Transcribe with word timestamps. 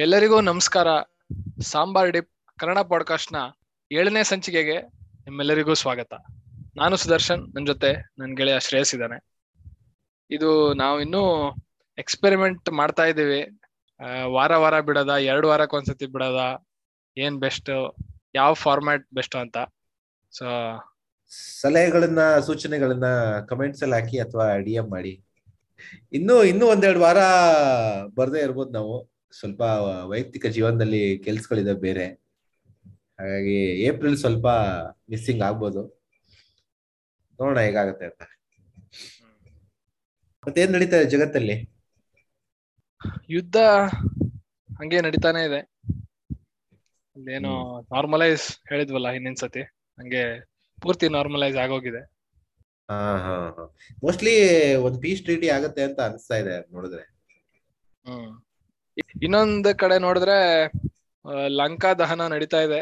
ಎಲ್ಲರಿಗೂ 0.00 0.40
ನಮಸ್ಕಾರ. 0.40 0.86
ಸಾಂಬಾರ್ 1.62 2.12
ಡಿಪ್ 2.12 2.30
ಕನ್ನಡ 2.58 2.78
ಪಾಡ್ಕಾಸ್ಟ್ನ 2.78 3.36
ಏಳನೇ 3.92 4.22
ಸಂಚಿಕೆಗೆ 4.22 4.80
ನಿಮ್ಮೆಲ್ಲರಿಗೂ 5.24 5.74
ಸ್ವಾಗತ. 5.74 6.12
ನಾನು 6.76 6.96
ಸುದರ್ಶನ್ 6.96 7.54
ನನ್ನ 7.54 7.66
ಜೊತೆ 7.66 7.92
ನನ್ನ 8.18 8.34
ಗೆಳೆಯ 8.34 8.60
ಶ್ರೇಯಸ್ 8.60 8.94
ಇದ್ದಾನೆ. 8.94 9.18
ಇದು 10.30 10.74
ನಾವು 10.74 11.00
ಇನ್ನೂ 11.00 11.54
ಎಕ್ಸ್ಪೆರಿಮೆಂಟ್ 11.98 12.70
ಮಾಡ್ತಾ 12.70 13.04
ಇದ್ದೀವಿ. 13.04 13.60
ವಾರ 14.24 14.56
ವಾರ 14.56 14.80
ಬಿಡದ, 14.80 15.08
ಎರಡು 15.08 15.48
ವಾರಕ್ಕೆ 15.48 15.76
ಒಂದ್ಸತಿ 15.76 16.06
ಬಿಡೋದ, 16.06 16.66
ಏನ್ 17.18 17.40
ಬೆಸ್ಟ್ 17.40 17.94
ಯಾವ 18.34 18.52
ಫಾರ್ಮ್ಯಾಟ್ 18.52 19.08
ಬೆಸ್ಟ್ 19.14 19.36
ಅಂತ. 19.36 19.56
ಸೊ 20.30 20.44
ಸಲಹೆಗಳನ್ನ, 21.60 22.38
ಸೂಚನೆಗಳನ್ನ 22.38 23.04
ಕಮೆಂಟ್ಸ್ 23.48 23.82
ಅಲ್ಲಿ 23.82 24.00
ಹಾಕಿ 24.00 24.18
ಅಥವಾ 24.18 24.56
ಡಿ 24.56 24.72
ಎಂ 24.72 24.90
ಮಾಡಿ. 24.90 25.24
ಇನ್ನು 26.12 26.44
ಇನ್ನು 26.44 26.66
ಒಂದೆರಡು 26.66 27.00
ವಾರ 27.00 27.18
ಬರ್ದೇ 28.14 28.38
ಇರ್ಬೋದು 28.38 28.70
ನಾವು. 28.70 29.19
ಸ್ವಲ್ಪ 29.32 29.60
ವೈಯಕ್ತಿಕ 30.06 30.46
ಜೀವನದಲ್ಲಿ 30.46 31.18
ಕೆಲ್ಸಗಳಿದೆ 31.18 31.74
ಬೇರೆ. 31.74 32.06
ಹಾಗಾಗಿ 33.20 33.82
ಏಪ್ರಿಲ್ 33.82 34.16
ಸ್ವಲ್ಪ 34.16 34.46
ಮಿಸ್ಸಿಂಗ್ 35.10 35.42
ಆಗ್ಬೋದು. 35.42 36.02
ನೋಡೋಣ 37.40 37.60
ಹೇಗಾಗತ್ತೆ 37.60 38.04
ಅಂತ. 38.04 38.22
ಮತ್ತೇನ್ 40.46 40.72
ನಡೀತಾ 40.72 40.96
ಇದೆ 40.96 41.10
ಜಗತ್ತಲ್ಲಿ? 41.10 41.70
ಯುದ್ಧ 43.30 43.56
ಹಂಗೆ 44.80 45.00
ನಡೀತಾನೆ 45.00 45.46
ಇದೆ. 45.46 45.60
ಅಲ್ಲೇನೋ 47.16 47.80
ನಾರ್ಮಲೈಸ್ 47.80 48.68
ಹೇಳಿದ್ವಲ್ಲ 48.68 49.10
ಹಿಂದಿನ 49.10 49.34
ಸತಿ. 49.34 49.62
ಹಂಗೆ 49.98 50.40
ಪೂರ್ತಿ 50.82 51.08
ನಾರ್ಮಲೈಸ್ 51.08 51.56
ಆಗೋಗಿದೆ. 51.56 52.20
ಹಾ 52.90 53.16
ಹಾ 53.16 53.48
ಹಾ. 53.48 53.76
ಮೋಸ್ಟ್ಲಿ 54.04 54.74
ಒಂದ್ 54.74 55.02
ಪೀಸ್ 55.02 55.22
ಟ್ರೀಟಿ 55.22 55.48
ಆಗತ್ತೆ 55.48 55.82
ಅಂತ 55.82 56.00
ಅನಿಸ್ತಾ 56.00 56.36
ಇದೆ 56.36 56.72
ನೋಡಿದ್ರೆ. 56.72 57.02
ಹ್ಮ್. 58.04 58.49
ಇನ್ನೊಂದ್ 59.24 59.68
ಕಡೆ 59.80 59.96
ನೋಡಿದ್ರೆ 59.98 60.36
ಲಂಕಾ 61.58 61.90
ದಹನ 62.00 62.28
ನಡೀತಾ 62.32 62.60
ಇದೆ. 62.66 62.80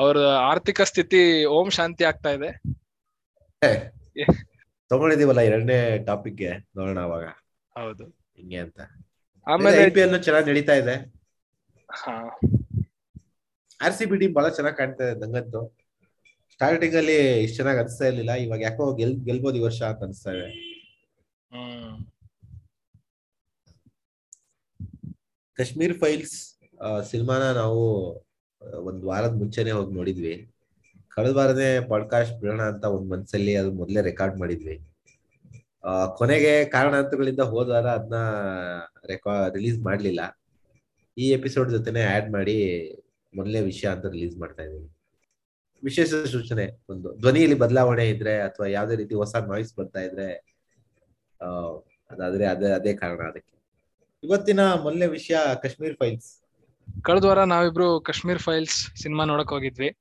ಅವ್ರ 0.00 0.18
ಆರ್ಥಿಕ 0.48 0.80
ಸ್ಥಿತಿ 0.90 1.22
ಓಂ 1.54 1.68
ಶಾಂತಿ 1.78 2.04
ಆಗ್ತಾ 2.10 2.32
ಇದೆ. 2.36 2.50
ತಗೊಂಡಿದೀವಲ್ಲ 4.90 5.40
ಎರಡನೇ 5.48 5.78
ಟಾಪಿಕ್ಗೆ 6.06 6.50
ನೋಡೋಣ 6.76 6.98
ಅವಾಗ. 7.08 7.24
ಹೌದು. 7.76 8.06
ಹಿಂಗೆ 8.36 8.58
ಅಂತ. 8.64 8.78
ಆಮೇಲೆ 9.46 9.80
ಐ 9.80 9.88
ಪಿ 9.90 10.00
ಎಲ್ 10.02 10.16
ಚೆನ್ನಾಗಿ 10.26 10.48
ನಡೀತಾ 10.50 10.74
ಇದೆ. 10.80 10.94
ಆರ್ 13.80 13.94
ಸಿ 13.96 14.04
ಬಿ 14.10 14.16
ಟೀಮ್ 14.20 14.34
ಬಹಳ 14.34 14.48
ಚೆನ್ನಾಗಿ 14.56 14.78
ಕಾಣ್ತಾ 14.78 15.04
ಇದೆ 15.06 15.20
ನಂಗಂತೂ. 15.22 15.60
ಸ್ಟಾರ್ಟಿಂಗ್ 16.52 16.96
ಅಲ್ಲಿ 16.96 17.14
ಇಷ್ಟು 17.44 17.56
ಚೆನ್ನಾಗಿ 17.56 17.80
ಅನಿಸ್ತಾ 17.80 18.06
ಇರ್ಲಿಲ್ಲ 18.08 18.32
ಇವಾಗ 18.44 18.60
ಯಾಕೋ 18.62 18.86
ಗೆಲ್ 19.00 19.16
ಗೆಲ್ಬೋದು 19.26 19.58
ಈ 19.60 19.64
ವರ್ಷ 19.66 19.80
ಅಂತ 19.90 20.02
ಅನಿಸ್ತಾ 20.02 20.32
ಇದೆ 20.34 20.48
ಹ್ಮ್ 21.50 21.94
ಕಾಶ್ಮೀರ್ 25.58 25.98
ಫೈಲ್ಸ್ 25.98 26.58
ಸಿನಿಮಾನ 27.10 27.52
ನಾವು 27.52 27.80
ಒಂದ್ 28.74 29.04
ವಾರದ 29.04 29.34
ಮುಂಚೆನೆ 29.34 29.70
ಹೋಗಿ 29.70 29.94
ನೋಡಿದ್ವಿ. 29.94 30.52
ಕಳೆದ 31.08 31.36
ವಾರನೇ 31.36 31.80
ಪಾಡ್ಕಾಸ್ಟ್ 31.88 32.40
ಬಿಡೋಣ 32.40 32.62
ಅಂತ 32.62 32.84
ಒಂದ್ 32.84 33.10
ಮನ್ಸಲ್ಲಿ 33.10 33.56
ಅದು 33.56 33.72
ಮೊದಲೇ 33.72 34.02
ರೆಕಾರ್ಡ್ 34.02 34.38
ಮಾಡಿದ್ವಿ. 34.38 34.80
ಕೊನೆಗೆ 36.16 36.64
ಕಾರಣಾಂತರಗಳಿಂದ 36.64 37.40
ಹೋದ 37.40 37.68
ವಾರ 37.68 37.86
ಅದನ್ನ 37.86 38.14
ರೆಕಾ, 39.06 39.48
ರಿಲೀಸ್ 39.48 39.78
ಮಾಡ್ಲಿಲ್ಲ. 39.78 40.40
ಈ 41.18 41.30
ಎಪಿಸೋಡ್ 41.30 41.70
ಜೊತೆನೆ 41.70 42.02
ಆಡ್ 42.02 42.32
ಮಾಡಿ 42.32 42.56
ಮೊದಲನೇ 43.34 43.60
ವಿಷಯ 43.60 43.88
ಅಂತ 43.88 44.06
ರಿಲೀಸ್ 44.06 44.36
ಮಾಡ್ತಾ 44.36 44.62
ಇದ್ದೀನಿ 44.62 44.88
ವಿಶೇಷ 45.84 46.14
ಸೂಚನೆ, 46.14 46.84
ಒಂದು 46.88 47.16
ಧ್ವನಿಯಲ್ಲಿ 47.16 47.58
ಬದಲಾವಣೆ 47.58 48.08
ಇದ್ರೆ 48.08 48.40
ಅಥವಾ 48.40 48.66
ಯಾವುದೇ 48.66 48.96
ರೀತಿ 48.96 49.14
ಹೊಸ 49.14 49.36
ನಾಯ್ಸ್ 49.36 49.76
ಬರ್ತಾ 49.76 50.00
ಇದ್ರೆ 50.00 50.32
ಅದಾದ್ರೆ 52.10 52.46
ಅದೇ 52.46 52.66
ಅದೇ 52.66 52.94
ಕಾರಣ 52.94 53.28
ಅದಕ್ಕೆ. 53.28 53.57
ಇವತ್ತಿನ 54.24 54.60
ಮೊನ್ನೆ 54.60 55.06
ವಿಷಯ 55.06 55.36
ಕಾಶ್ಮೀರ್ 55.62 55.96
ಫೈಲ್ಸ್ 55.96 56.40
ಕಳೆದ 57.02 57.24
ವಾರ 57.24 57.44
ನಾವಿಬ್ರು 57.44 58.00
ಕಾಶ್ಮೀರ್ 58.00 58.38
ಫೈಲ್ಸ್ 58.38 59.02
ಸಿನಿಮಾ 59.02 59.24
ನೋಡಕ್ 59.24 59.48
ಹೋಗಿದ್ವಿ. 59.48 59.96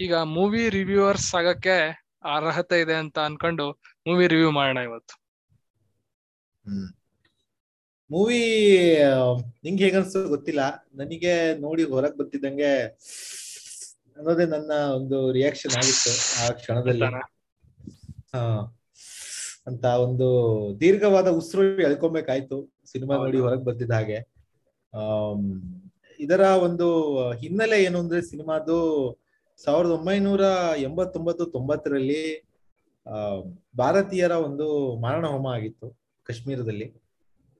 ಈಗ 0.00 0.14
ಮೂವಿ 0.14 0.68
ರಿವ್ಯೂವರ್ಸ್ 0.68 1.34
ಆಗಕ್ಕೆ 1.34 2.04
ಅರ್ಹತೆ 2.36 2.80
ಇದೆ 2.80 2.94
ಅಂತ 2.94 3.18
ಅನ್ಕೊಂಡು 3.18 3.72
ಮೂವಿ 4.06 4.26
ರಿವ್ಯೂ 4.26 4.50
ಮಾಡೋಣ 4.50 4.76
ಇವತ್ತು. 4.76 5.22
ಮೂವಿ 8.10 8.38
ನಿಂಗೆ 9.64 9.84
ಹೇಗನ್ಸು 9.84 10.28
ಗೊತ್ತಿಲ್ಲ. 10.28 10.88
ನನಗೆ 10.94 11.58
ನೋಡಿ 11.58 11.82
ಹೊರಗ್ 11.82 12.18
ಬರ್ತಿದ್ದಂಗೆ 12.18 12.84
ಅನ್ನೋದೇ 14.16 14.44
ನನ್ನ 14.44 14.72
ಒಂದು 14.72 15.32
ರಿಯಾಕ್ಷನ್ 15.32 15.76
ಆಗಿತ್ತು 15.76 16.44
ಆ 16.44 16.48
ಕ್ಷಣದಲ್ಲಿ. 16.48 17.04
ಹಾ. 18.32 18.78
ಅಂತ 19.66 19.84
ಒಂದು 19.84 20.26
ದೀರ್ಘವಾದ 20.80 21.28
ಉಸಿರು 21.28 21.80
ಎಳ್ಕೊಬೇಕಾಯ್ತು. 21.80 22.75
ಸಿನಿಮಾ 22.96 23.16
ನೋಡಿ 23.24 23.38
ಹೊರಗೆ 23.46 23.64
ಬಂದಿದ್ದ 23.70 23.94
ಹಾಗೆ. 23.98 24.18
ಇದರ 26.20 26.42
ಒಂದು 26.66 26.86
ಹಿನ್ನೆಲೆ 27.40 27.78
ಏನು 27.86 27.98
ಅಂದ್ರೆ 28.02 28.20
ಸಿನಿಮಾದು 28.30 28.76
ಸಾವಿರದ 29.64 29.92
ಒಂಬೈನೂರ 29.98 30.44
ಎಂಬತ್ತೊಂಬತ್ತು, 30.86 31.44
ತೊಂಬತ್ತರಲ್ಲಿ 31.56 32.22
ಭಾರತೀಯರ 33.78 34.34
ಒಂದು 34.46 34.66
ಮಾರಣ 35.04 35.24
ಹೋಮ 35.34 35.46
ಆಗಿತ್ತು 35.56 35.88
ಕಾಶ್ಮೀರದಲ್ಲಿ. 36.26 36.86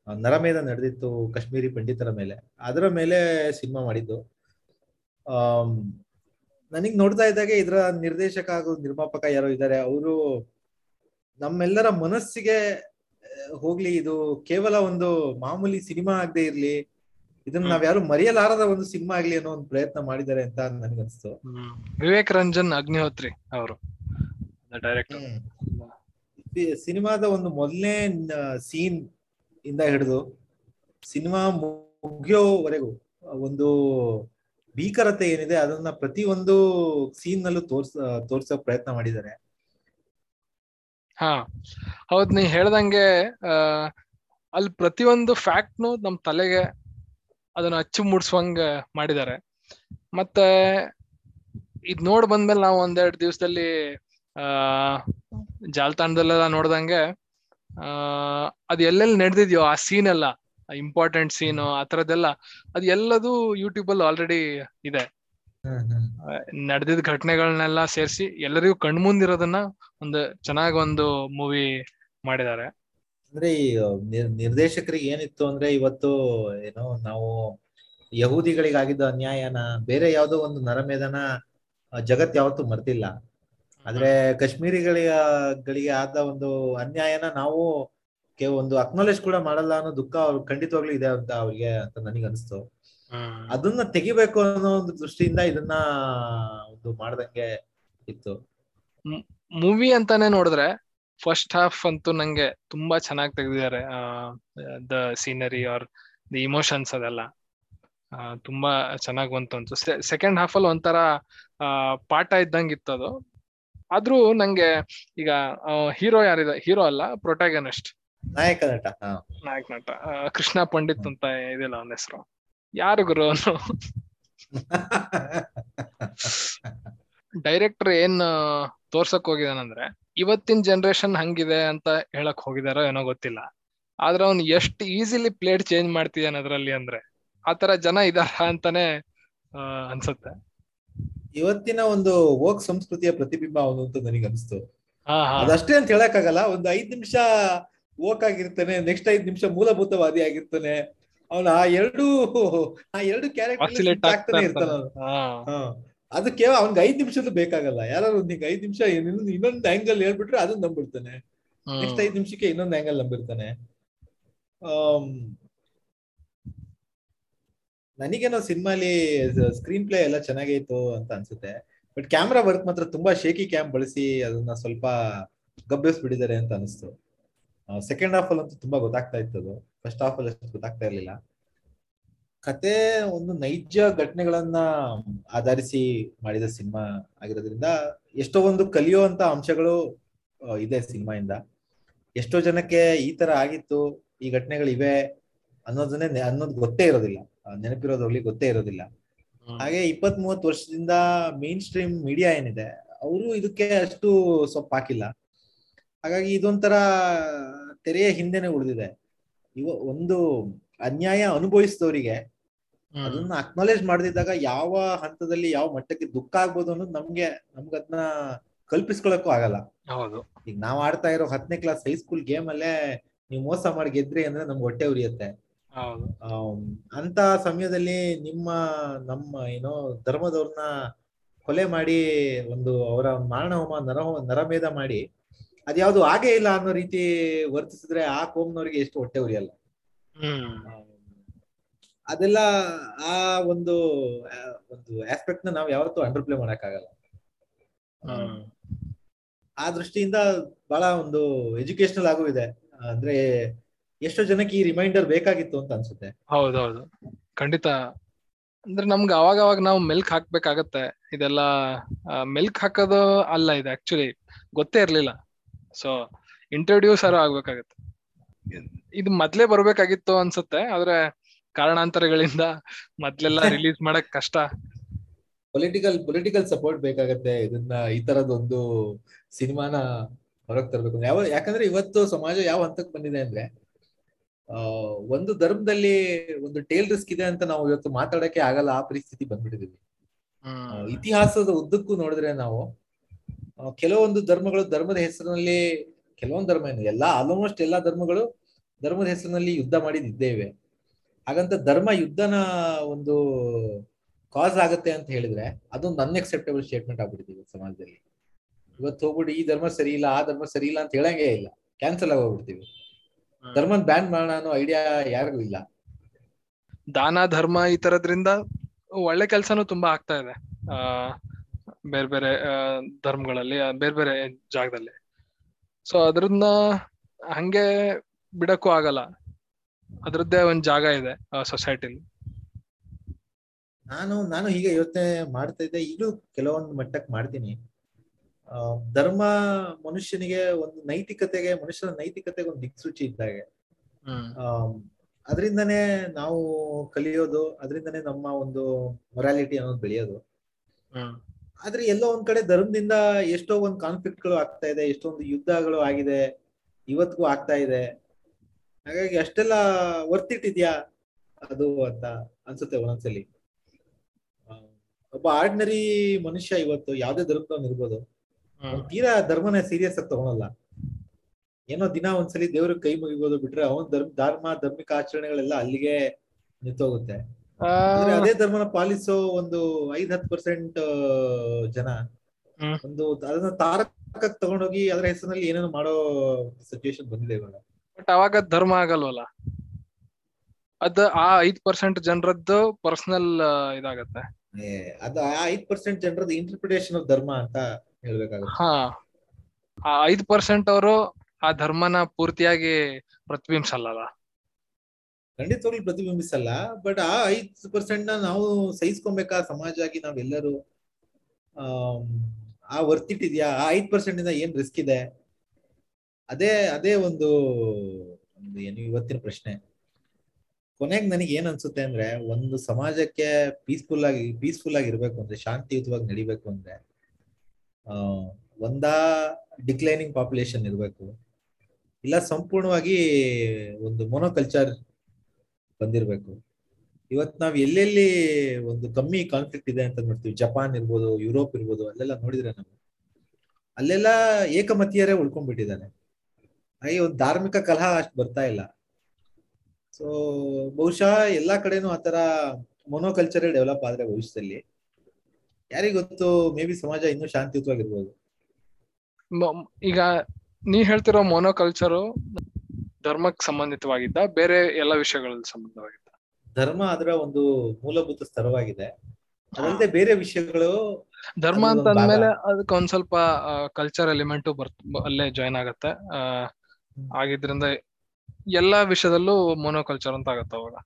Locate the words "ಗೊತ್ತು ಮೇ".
455.95-456.65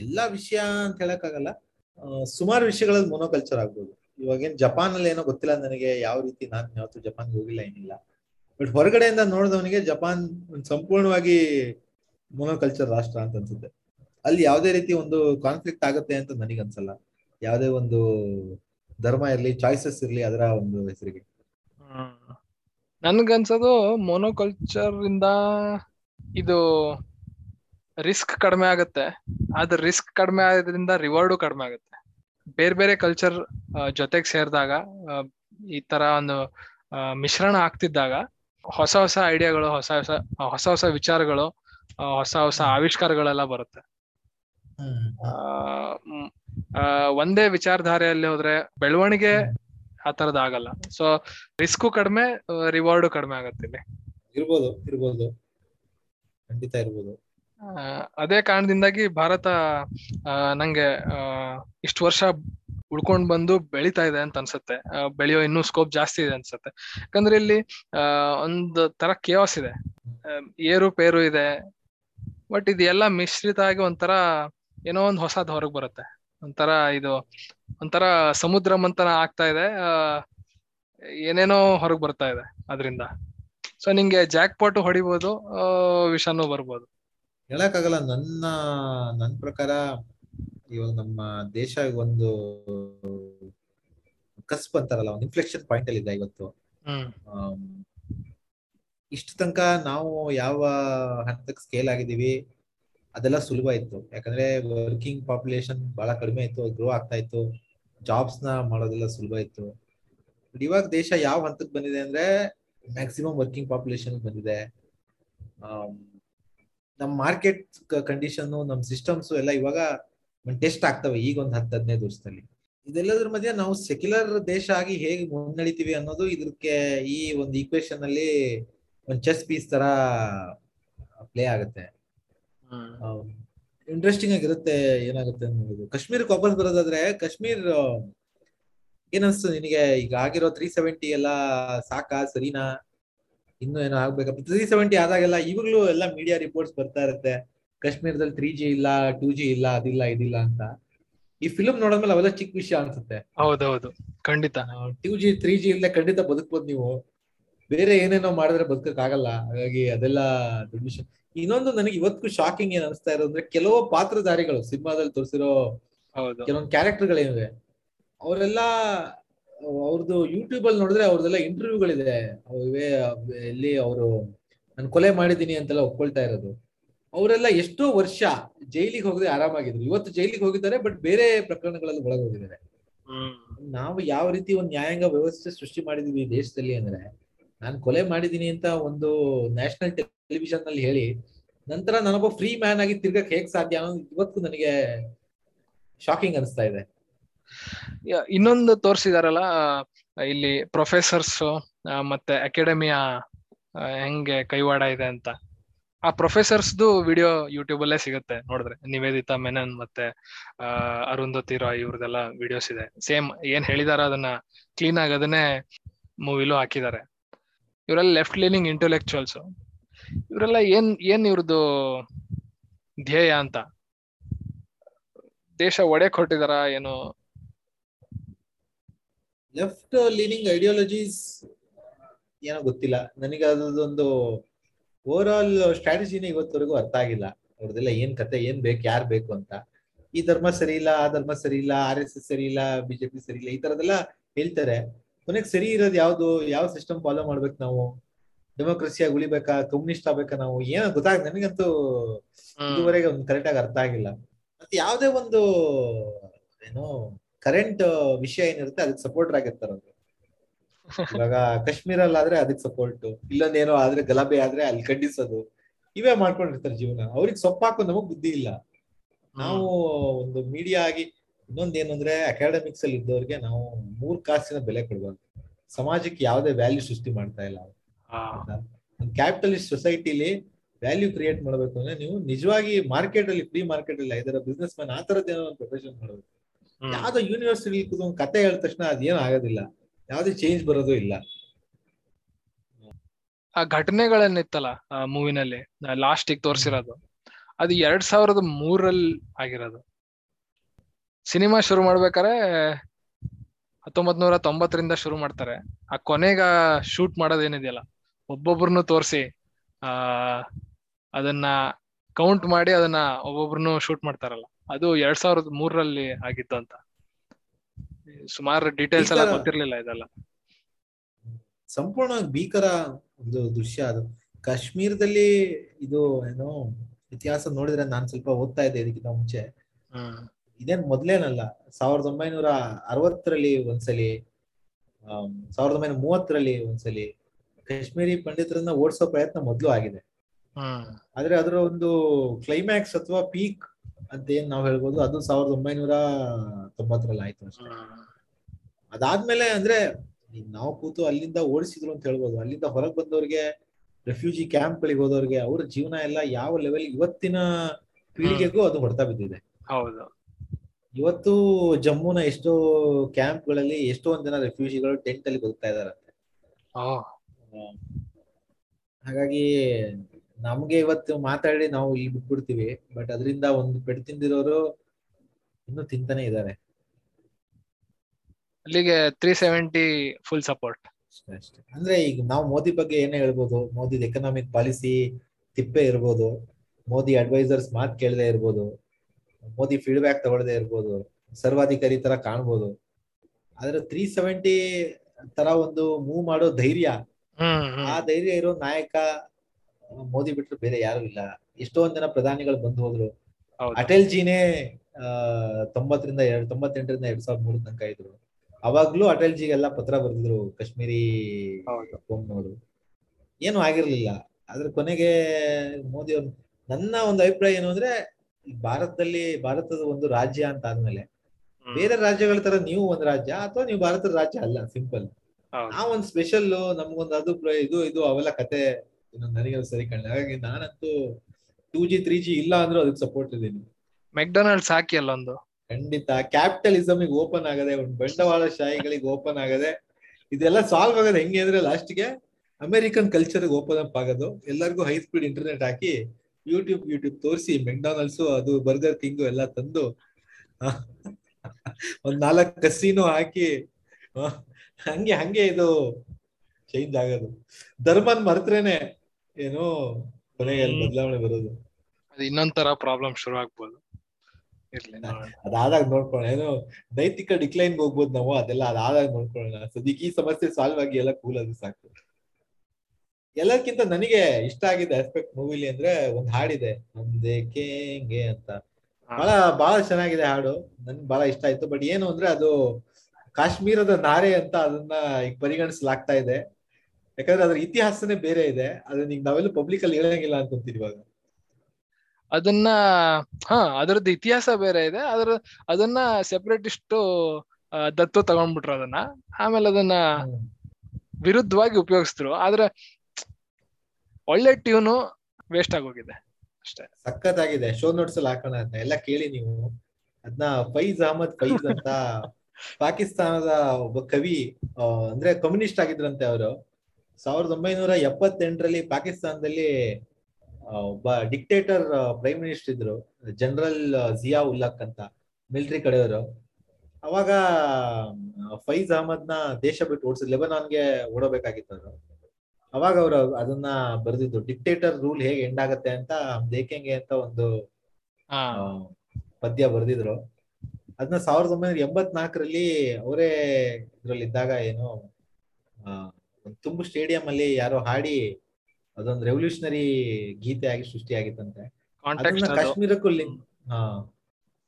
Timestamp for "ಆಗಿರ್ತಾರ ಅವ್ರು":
259.36-259.89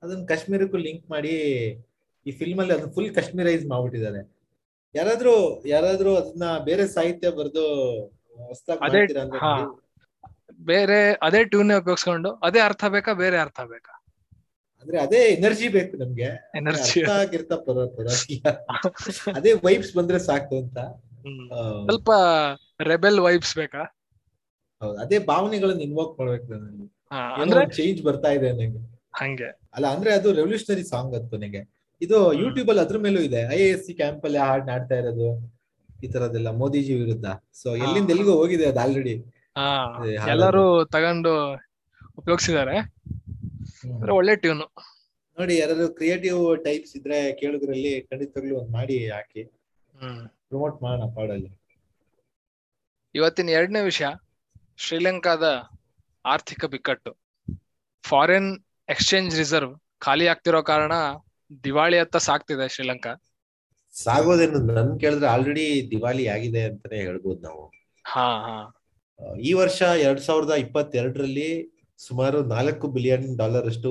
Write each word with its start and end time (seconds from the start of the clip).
ಅದನ್ನ 0.03 0.23
ಕಾಶ್ಮೀರಕ್ಕೂ 0.27 0.79
ಲಿಂಕ್ 0.81 1.05
ಮಾಡಿ 1.11 1.33
ಈ 2.27 2.33
ಫಿಲ್ಮ್ 2.33 2.61
ಅಲ್ಲಿ 2.63 2.75
ಅದನ್ನ 2.75 2.91
ಫುಲ್ 2.95 3.11
ಕಾಶ್ಮೀರೈಸ್ 3.15 3.65
ಮಾಡ್ಬಿಟ್ಟಿದ್ದಾರೆ. 3.67 4.21
ಯಾರಾದ್ರೂ 4.95 5.35
ಯಾರಾದ್ರೂ 5.69 6.11
ಅದನ್ನ 6.17 6.47
ಬೇರೆ 6.67 6.85
ಸಾಹಿತ್ಯ 6.89 7.29
ಬರೆದು 7.37 7.65
ಬೇರೆ 10.63 10.99
ಅದೇ 11.23 11.41
ಟ್ಯೂನ್ 11.45 11.71
ಉಪಯೋಗಿಸ್ಕೊಂಡು 11.75 12.31
ಅದೇ 12.47 12.61
ಅರ್ಥ 12.67 12.85
ಬೇಕಾ 12.93 13.13
ಬೇರೆ 13.21 13.37
ಅರ್ಥ 13.39 13.61
ಬೇಕಾ? 13.71 13.93
ಅಂದ್ರೆ 14.83 14.99
ಅದೇ 14.99 15.21
ಎನರ್ಜಿ 15.35 15.69
ಬೇಕು 15.75 15.95
ನಮ್ಗೆ. 15.97 16.29
ಎನರ್ಜಿ 16.57 17.01
ಅದೇ 19.35 19.53
ವೈಬ್ಸ್ 19.65 19.93
ಬಂದ್ರೆ 19.99 20.19
ಸಾಕು 20.27 20.55
ಅಂತ. 20.63 20.79
ಸ್ವಲ್ಪ 21.87 22.11
ರೆಬೆಲ್ 22.91 23.19
ವೈಬ್ಸ್ 23.27 23.55
ಬೇಕಾ? 23.61 23.83
ಹೌದು 24.83 24.97
ಅದೇ 25.05 25.19
ಭಾವನೆಗಳನ್ನ 25.31 25.83
ಇನ್ವೋಕ್ 25.89 26.15
ಮಾಡ್ಬೇಕು 26.21 26.47
ಅಂದ್ರೆ? 27.45 27.63
ಚೇಂಜ್ 27.79 28.01
ಬರ್ತಾ 28.09 28.31
ಇದೆ 28.37 28.49
ನನಗೆ 28.53 28.81
ಹಂಗೆ. 29.21 29.49
ಅಲ್ಲ 29.77 29.87
ಅಂದ್ರೆ 29.95 30.11
ಅದು 30.19 30.29
ರೆವಲ್ಯೂಷನರಿ 30.39 30.85
ಸಾಂಗ್ 30.93 31.15
ಅದು 31.19 31.37
ನನಗೆ 31.37 31.63
ಇದು. 32.01 32.19
ಯೂಟ್ಯೂಬ್ 32.43 32.69
ಅಲ್ಲಿ 32.73 32.83
ಅದ್ರ 32.85 32.99
ಮೇಲೂ 33.07 33.21
ಇದೆ. 33.29 33.43
ಐ 33.57 33.59
ಎಸ್ 33.73 33.85
ಸಿ 33.87 33.93
ಕ್ಯಾಂಪ್ 34.01 34.25
ಅಲ್ಲಿ 34.29 34.41
ಹಾಡ್ 34.47 34.65
ನಾಡ್ತಾ 34.71 34.97
ಇರೋದು 35.03 35.29
ಈ 36.05 36.09
ತರದೆಲ್ಲ 36.15 36.51
ಮೋದಿಜಿ 36.63 36.95
ವಿರುದ್ಧ. 37.03 37.27
ಸೊ 37.61 37.69
ಎಲ್ಲಿಂದ. 37.85 38.11
ಎಲ್ಲಿಗೂ 38.15 38.33
ಹೋಗಿದೆ 38.41 38.67
ಅದು 38.71 38.81
ಆಲ್ರೆಡಿ 38.85 39.15
ಎಲ್ಲರೂ 40.35 40.65
ತಗೊಂಡು 40.95 41.33
ಉಪಯೋಗಿಸಿದ್ದಾರೆ. 42.21 42.77
ಅಂದ್ರೆ 43.95 44.13
ಒಳ್ಳೆ 44.19 44.35
ಟ್ಯೂನ್ 44.43 44.65
ನೋಡಿ 45.37 45.55
ಯಾರಾದ್ರು 45.61 45.87
ಕ್ರಿಯೇಟಿವ್ 45.99 46.41
ಟೈಪ್ಸ್ 46.65 46.95
ಇದ್ರೆ 46.99 47.19
ಕೇಳುದ್ರಲ್ಲಿ 47.41 47.93
ಖಂಡಿತವಾಗ್ಲೂ 48.11 48.55
ಒಂದ್ 48.61 48.73
ಮಾಡಿ 48.79 48.97
ಹಾಕಿ. 49.15 49.43
ಪ್ರಮೋಟ್ 50.53 50.83
ಮಾಡೋಣ 50.83 51.05
ಪಾಡಲ್ಲಿ 51.15 51.51
ಇವತ್ತಿನ 53.15 53.49
ಎರಡನೇ 53.49 53.81
ವಿಷಯ 53.81 54.07
ಶ್ರೀಲಂಕಾದ 54.77 55.45
ಆರ್ಥಿಕ 56.25 56.65
ಬಿಕ್ಕಟ್ಟು. 56.65 57.11
ಫಾರಿನ್ 58.05 58.51
ಎಕ್ಸ್ಚೇಂಜ್ 58.89 59.37
ರಿಸರ್ವ್ 59.37 59.73
ಖಾಲಿ 59.99 60.27
ಆಗ್ತಿರೋ 60.27 60.63
ಕಾರಣ 60.63 60.93
ದಿವಾಳಿ 61.65 61.99
ಅತ್ತ 61.99 62.17
ಸಾಕ್ತಿದೆ 62.17 62.69
ಶ್ರೀಲಂಕಾ. 62.69 63.13
ಸಾಗೋದೇನು 63.95 64.59
ನನ್ 64.59 65.01
ಕೇಳಿದ್ರೆ 65.01 65.27
ಆಲ್ರೆಡಿ 65.27 65.89
ದಿವಾಳಿ 65.91 66.29
ಆಗಿದೆ 66.29 66.63
ಅಂತಾನೆ 66.63 66.99
ಹೇಳ್ಬೋದು 67.01 67.41
ನಾವು. 67.41 67.63
ಹಾ 68.07 68.29
ಹಾ. 68.47 68.57
ಈ 69.41 69.53
ವರ್ಷ 69.53 69.83
ಎರಡ್ 69.83 70.21
ಸಾವಿರದ 70.21 70.51
ಇಪ್ಪತ್ತೆರಡರಲ್ಲಿ 70.51 71.51
ಸುಮಾರು 71.99 72.45
ನಾಲ್ಕು 72.45 72.89
ಬಿಲಿಯನ್ 72.89 73.39
ಡಾಲರ್ 73.39 73.67
ಅಷ್ಟು 73.67 73.91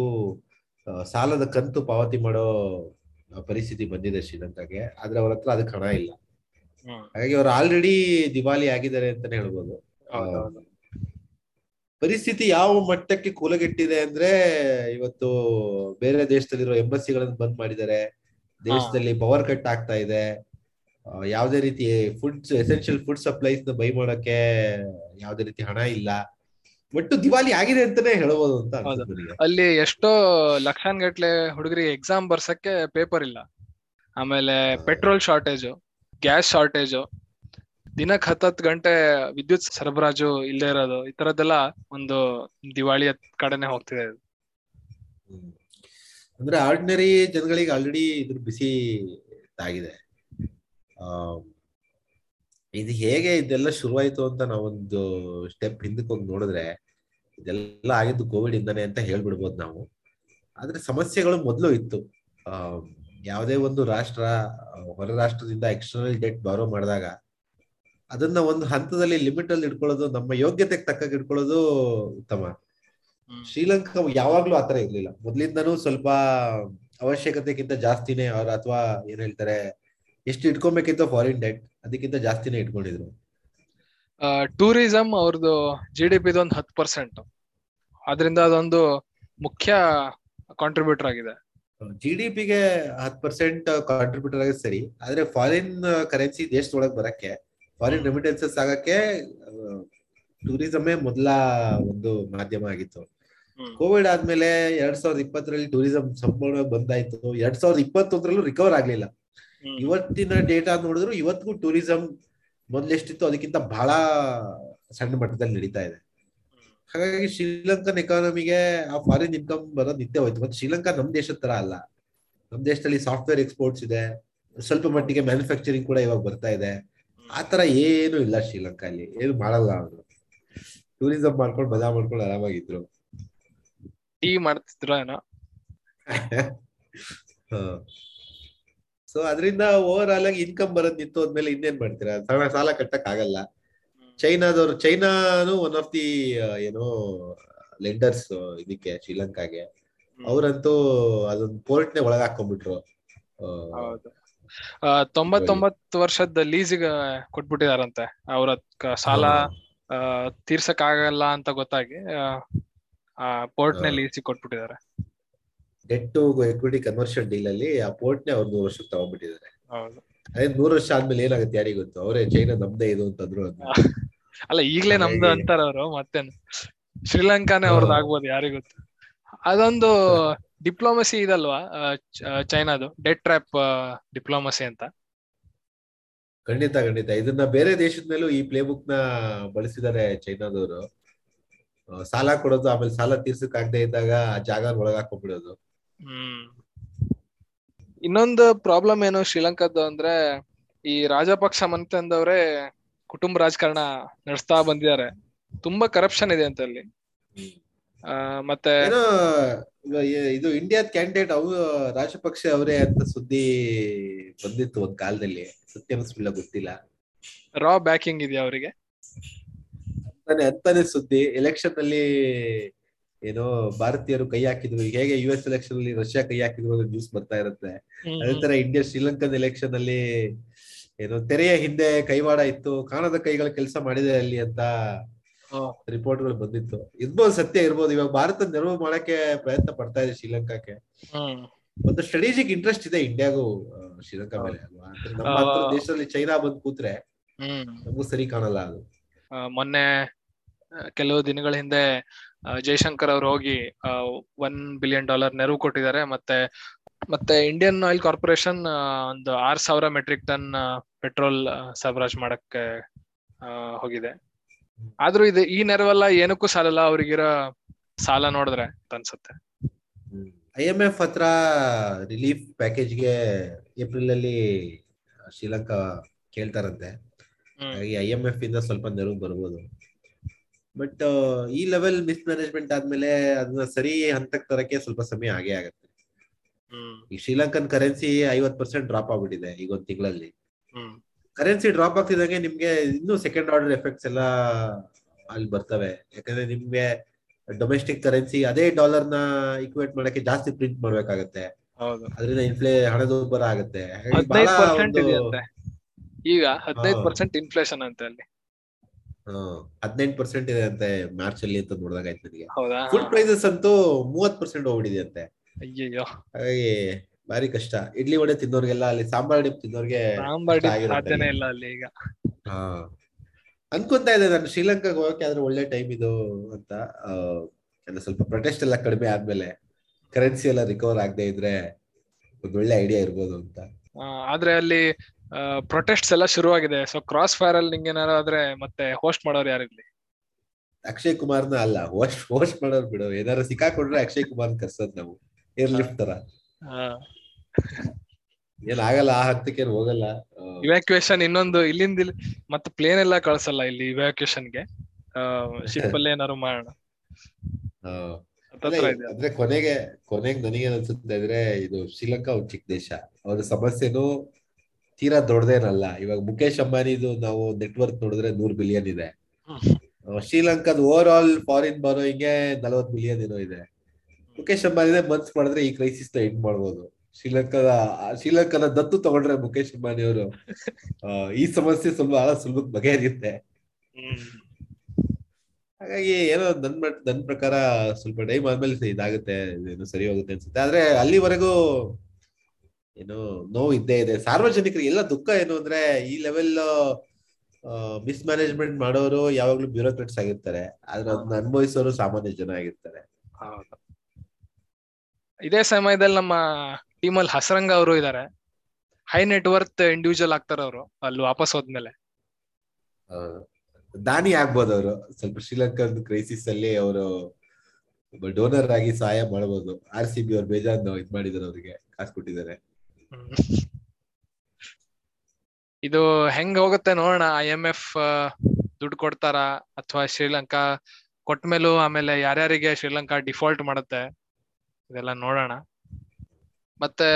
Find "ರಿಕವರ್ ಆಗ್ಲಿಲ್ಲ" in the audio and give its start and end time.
108.52-109.06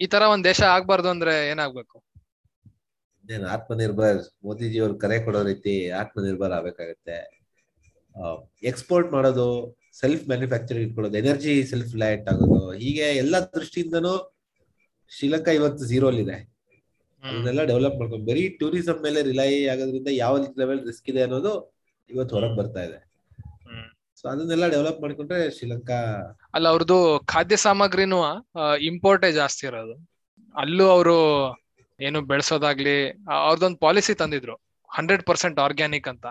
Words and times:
ಈ 0.00 0.06
ತರ 0.06 0.22
ಒಂದ್ 0.22 0.44
ದೇಶ 0.44 0.60
ಆಗ್ಬಾರ್ದು 0.62 1.08
ಅಂದ್ರೆ 1.08 1.50
ಏನಾಗ್ಬೇಕು? 1.50 1.96
ಆತ್ಮನಿರ್ಭರ್ 3.50 4.18
ಮೋದಿಜಿ 4.44 4.78
ಅವ್ರು 4.78 4.98
ಕರೆ 4.98 5.24
ಕೊಡೋ 5.24 5.42
ರೀತಿ 5.42 5.90
ಆತ್ಮನಿರ್ಭರ್ 5.90 6.52
ಆಗ್ಬೇಕಾಗತ್ತೆ. 6.52 7.44
ಎಕ್ಸ್ಪೋರ್ಟ್ 8.62 9.12
ಮಾಡೋದು 9.12 9.76
ಸೆಲ್ಫ್ 9.92 10.28
ಮ್ಯಾನುಫ್ಯಾಕ್ಚರಿಂಗ್ 10.28 10.88
ಇಟ್ಕೊಳ್ಳೋದು 10.88 11.18
ಎನರ್ಜಿ 11.18 11.64
ಸೆಲ್ಫ್ 11.64 11.96
ಲೈಟ್ 11.96 12.28
ಆಗೋದು 12.28 12.72
ಹೀಗೆ 12.72 13.16
ಎಲ್ಲಾ 13.16 13.40
ದೃಷ್ಟಿಯಿಂದನೂ 13.40 14.34
ಶ್ರೀಲಂಕಾ 15.10 15.50
ಇವತ್ತು 15.50 15.84
ಝೀರೋ 15.84 16.10
ಇದೆ 16.10 16.20
ಇದೆಲ್ಲ 16.20 16.42
ಅದನ್ನೆಲ್ಲ 17.22 17.64
ಡೆವಲಪ್ 17.64 17.98
ಮಾಡ್ಕೊಂಡು 17.98 18.26
ಬರೀ 18.26 18.48
ಟೂರಿಸಂ 18.48 19.02
ಮೇಲೆ 19.02 19.22
ರಿಲೈ 19.22 19.66
ಆಗೋದ್ರಿಂದ 19.66 20.08
ಯಾವ 20.08 20.36
ಲೆವೆಲ್ 20.58 20.86
ರಿಸ್ಕ್ 20.86 21.10
ಇದೆ 21.10 21.22
ಅನ್ನೋದು 21.22 21.52
ಇವತ್ತು 22.10 22.34
ಹೊರಗೆ 22.36 22.56
ಬರ್ತಾ 22.56 22.82
ಇದೆ. 22.82 22.98
ಸೊ 24.24 24.28
ಅದನ್ನೆಲ್ಲ 24.28 24.68
ಡೆವಲಪ್ 24.68 25.00
ಮಾಡ್ಕೊಂಡ್ರೆ 25.00 25.50
ಶ್ರೀಲಂಕಾ 25.50 25.96
ಅಲ್ಲ 26.54 26.68
ಅವ್ರದ್ದು 26.68 27.20
ಖಾದ್ಯ 27.26 27.56
ಸಾಮಗ್ರಿನೂ 27.56 28.18
ಇಂಪೋರ್ಟೇ 28.80 29.32
ಜಾಸ್ತಿ 29.32 29.66
ಇರೋದು. 29.66 29.94
ಅಲ್ಲೂ 30.58 30.84
ಅವರು 30.88 31.16
ಏನು 32.00 32.20
ಬೆಳೆಸೋದಾಗ್ಲಿ 32.20 32.94
ಅವ್ರದೊಂದು 33.32 33.78
ಪಾಲಿಸಿ 33.78 34.14
ತಂದಿದ್ರು. 34.14 34.54
ಹಂಡ್ರೆಡ್ 34.96 35.22
ಪರ್ಸೆಂಟ್ 35.22 35.60
ಆರ್ಗ್ಯಾನಿಕ್ 35.60 36.08
ಅಂತ. 36.08 36.26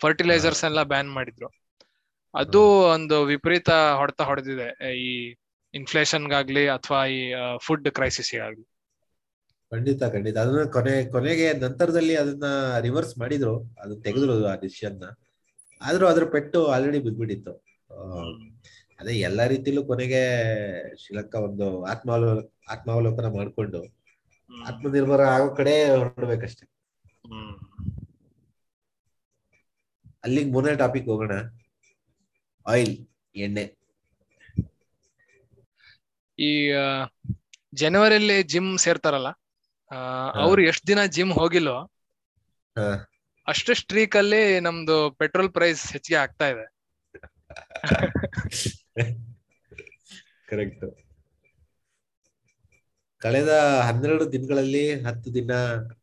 ಫರ್ಟಿಲೈಸರ್ಸ್ 0.00 0.64
ಎಲ್ಲ 0.64 0.82
ಬ್ಯಾನ್ 0.82 1.10
ಮಾಡಿದ್ರು. 1.12 1.48
ಅದು 2.34 2.62
ಒಂದು 2.94 3.24
ವಿಪರೀತ 3.24 3.70
ಹೊಡೆತ 3.70 4.22
ಹೊಡೆದಿದೆ. 4.22 4.68
ಈ 4.94 5.10
ಇನ್ಫ್ಲೇಷನ್ಗಾಗ್ಲಿ 5.74 6.68
ಅಥವಾ 6.68 7.06
ಈ 7.06 7.34
ಫುಡ್ 7.62 7.90
ಕ್ರೈಸಿಸ್ಗಾಗ್ಲಿ 7.90 8.66
ಖಂಡಿತ 9.72 10.02
ಖಂಡಿತ. 10.04 10.36
ಅದನ್ನ 10.36 10.70
ಕೊನೆ 10.70 11.10
ಕೊನೆಗೆ 11.10 11.52
ನಂತರದಲ್ಲಿ 11.52 12.16
ಅದನ್ನ 12.16 12.44
ರಿವರ್ಸ್ 12.80 13.18
ಮಾಡಿದ್ರು. 13.18 13.54
ಅದನ್ನ 13.82 14.00
ತೆಗೆದ್ರು 14.02 14.46
ಆ 14.46 14.54
ಡಿಸಿಷನ್ 14.54 15.00
ಆದ್ರೂ 15.80 16.04
ಅದ್ರ 16.08 16.24
ಪೆಟ್ಟು 16.34 16.60
ಆಲ್ರೆಡಿ 16.74 16.98
ಬಿದ್ಬಿಟ್ಟಿತ್ತು. 17.06 17.52
ಅದೇ 18.98 19.14
ಎಲ್ಲಾ 19.20 19.44
ರೀತಿಲೂ 19.52 19.80
ಕೊನೆಗೆ 19.88 20.20
ಶ್ರೀಲಂಕಾ 21.02 21.38
ಒಂದು 21.48 21.66
ಆತ್ಮಾವಲೋ 21.92 22.30
ಆತ್ಮಾವಲೋಕನ 22.74 23.28
ಮಾಡ್ಕೊಂಡು 23.36 23.80
ಆತ್ಮನಿರ್ಭರ 24.50 25.22
ಆಗೋ 25.34 25.48
ಕಡೆ 25.58 25.74
ಹೊರಡ್ಬೇಕಷ್ಟೇ. 25.92 26.64
ಅಲ್ಲಿಗೆ 30.24 30.50
ಮೂರನೇ 30.52 30.74
ಟಾಪಿಕ್ 30.80 31.08
ಹೋಗೋಣ. 31.10 31.32
ಆಯಿಲ್ 32.66 32.94
ಎಣ್ಣೆ. 33.38 33.64
ಈ 36.38 36.50
ಜನವರಿಯಲ್ಲಿ 37.74 38.36
ಜಿಮ್ 38.52 38.70
ಸೇರ್ತಾರಲ್ಲ 38.84 39.30
ಅವ್ರು 40.40 40.60
ಎಷ್ಟ್ 40.70 40.88
ದಿನ 40.88 41.00
ಜಿಮ್ 41.14 41.32
ಹೋಗಿಲ್ಲೋ 41.38 41.76
ಹಾ. 42.76 42.88
ಅಷ್ಟು 43.48 43.74
ಸ್ಟ್ರೀಕ್ 43.74 44.16
ಅಲ್ಲಿ 44.16 44.60
ನಮ್ದು 44.60 45.10
ಪೆಟ್ರೋಲ್ 45.10 45.50
ಪ್ರೈಸ್ 45.50 45.92
ಹೆಚ್ಚಿಗೆ 45.92 46.18
ಆಗ್ತಾ 46.18 46.46
ಇದೆ. 46.48 46.64
ಕರೆಕ್ಟ್. 50.48 50.86
ಕಳೆದ 53.22 53.52
ಹನ್ನೆರಡು 53.86 54.32
ದಿನಗಳಲ್ಲಿ 54.32 54.82
ಹತ್ತು 55.00 55.34
ದಿನ 55.34 55.50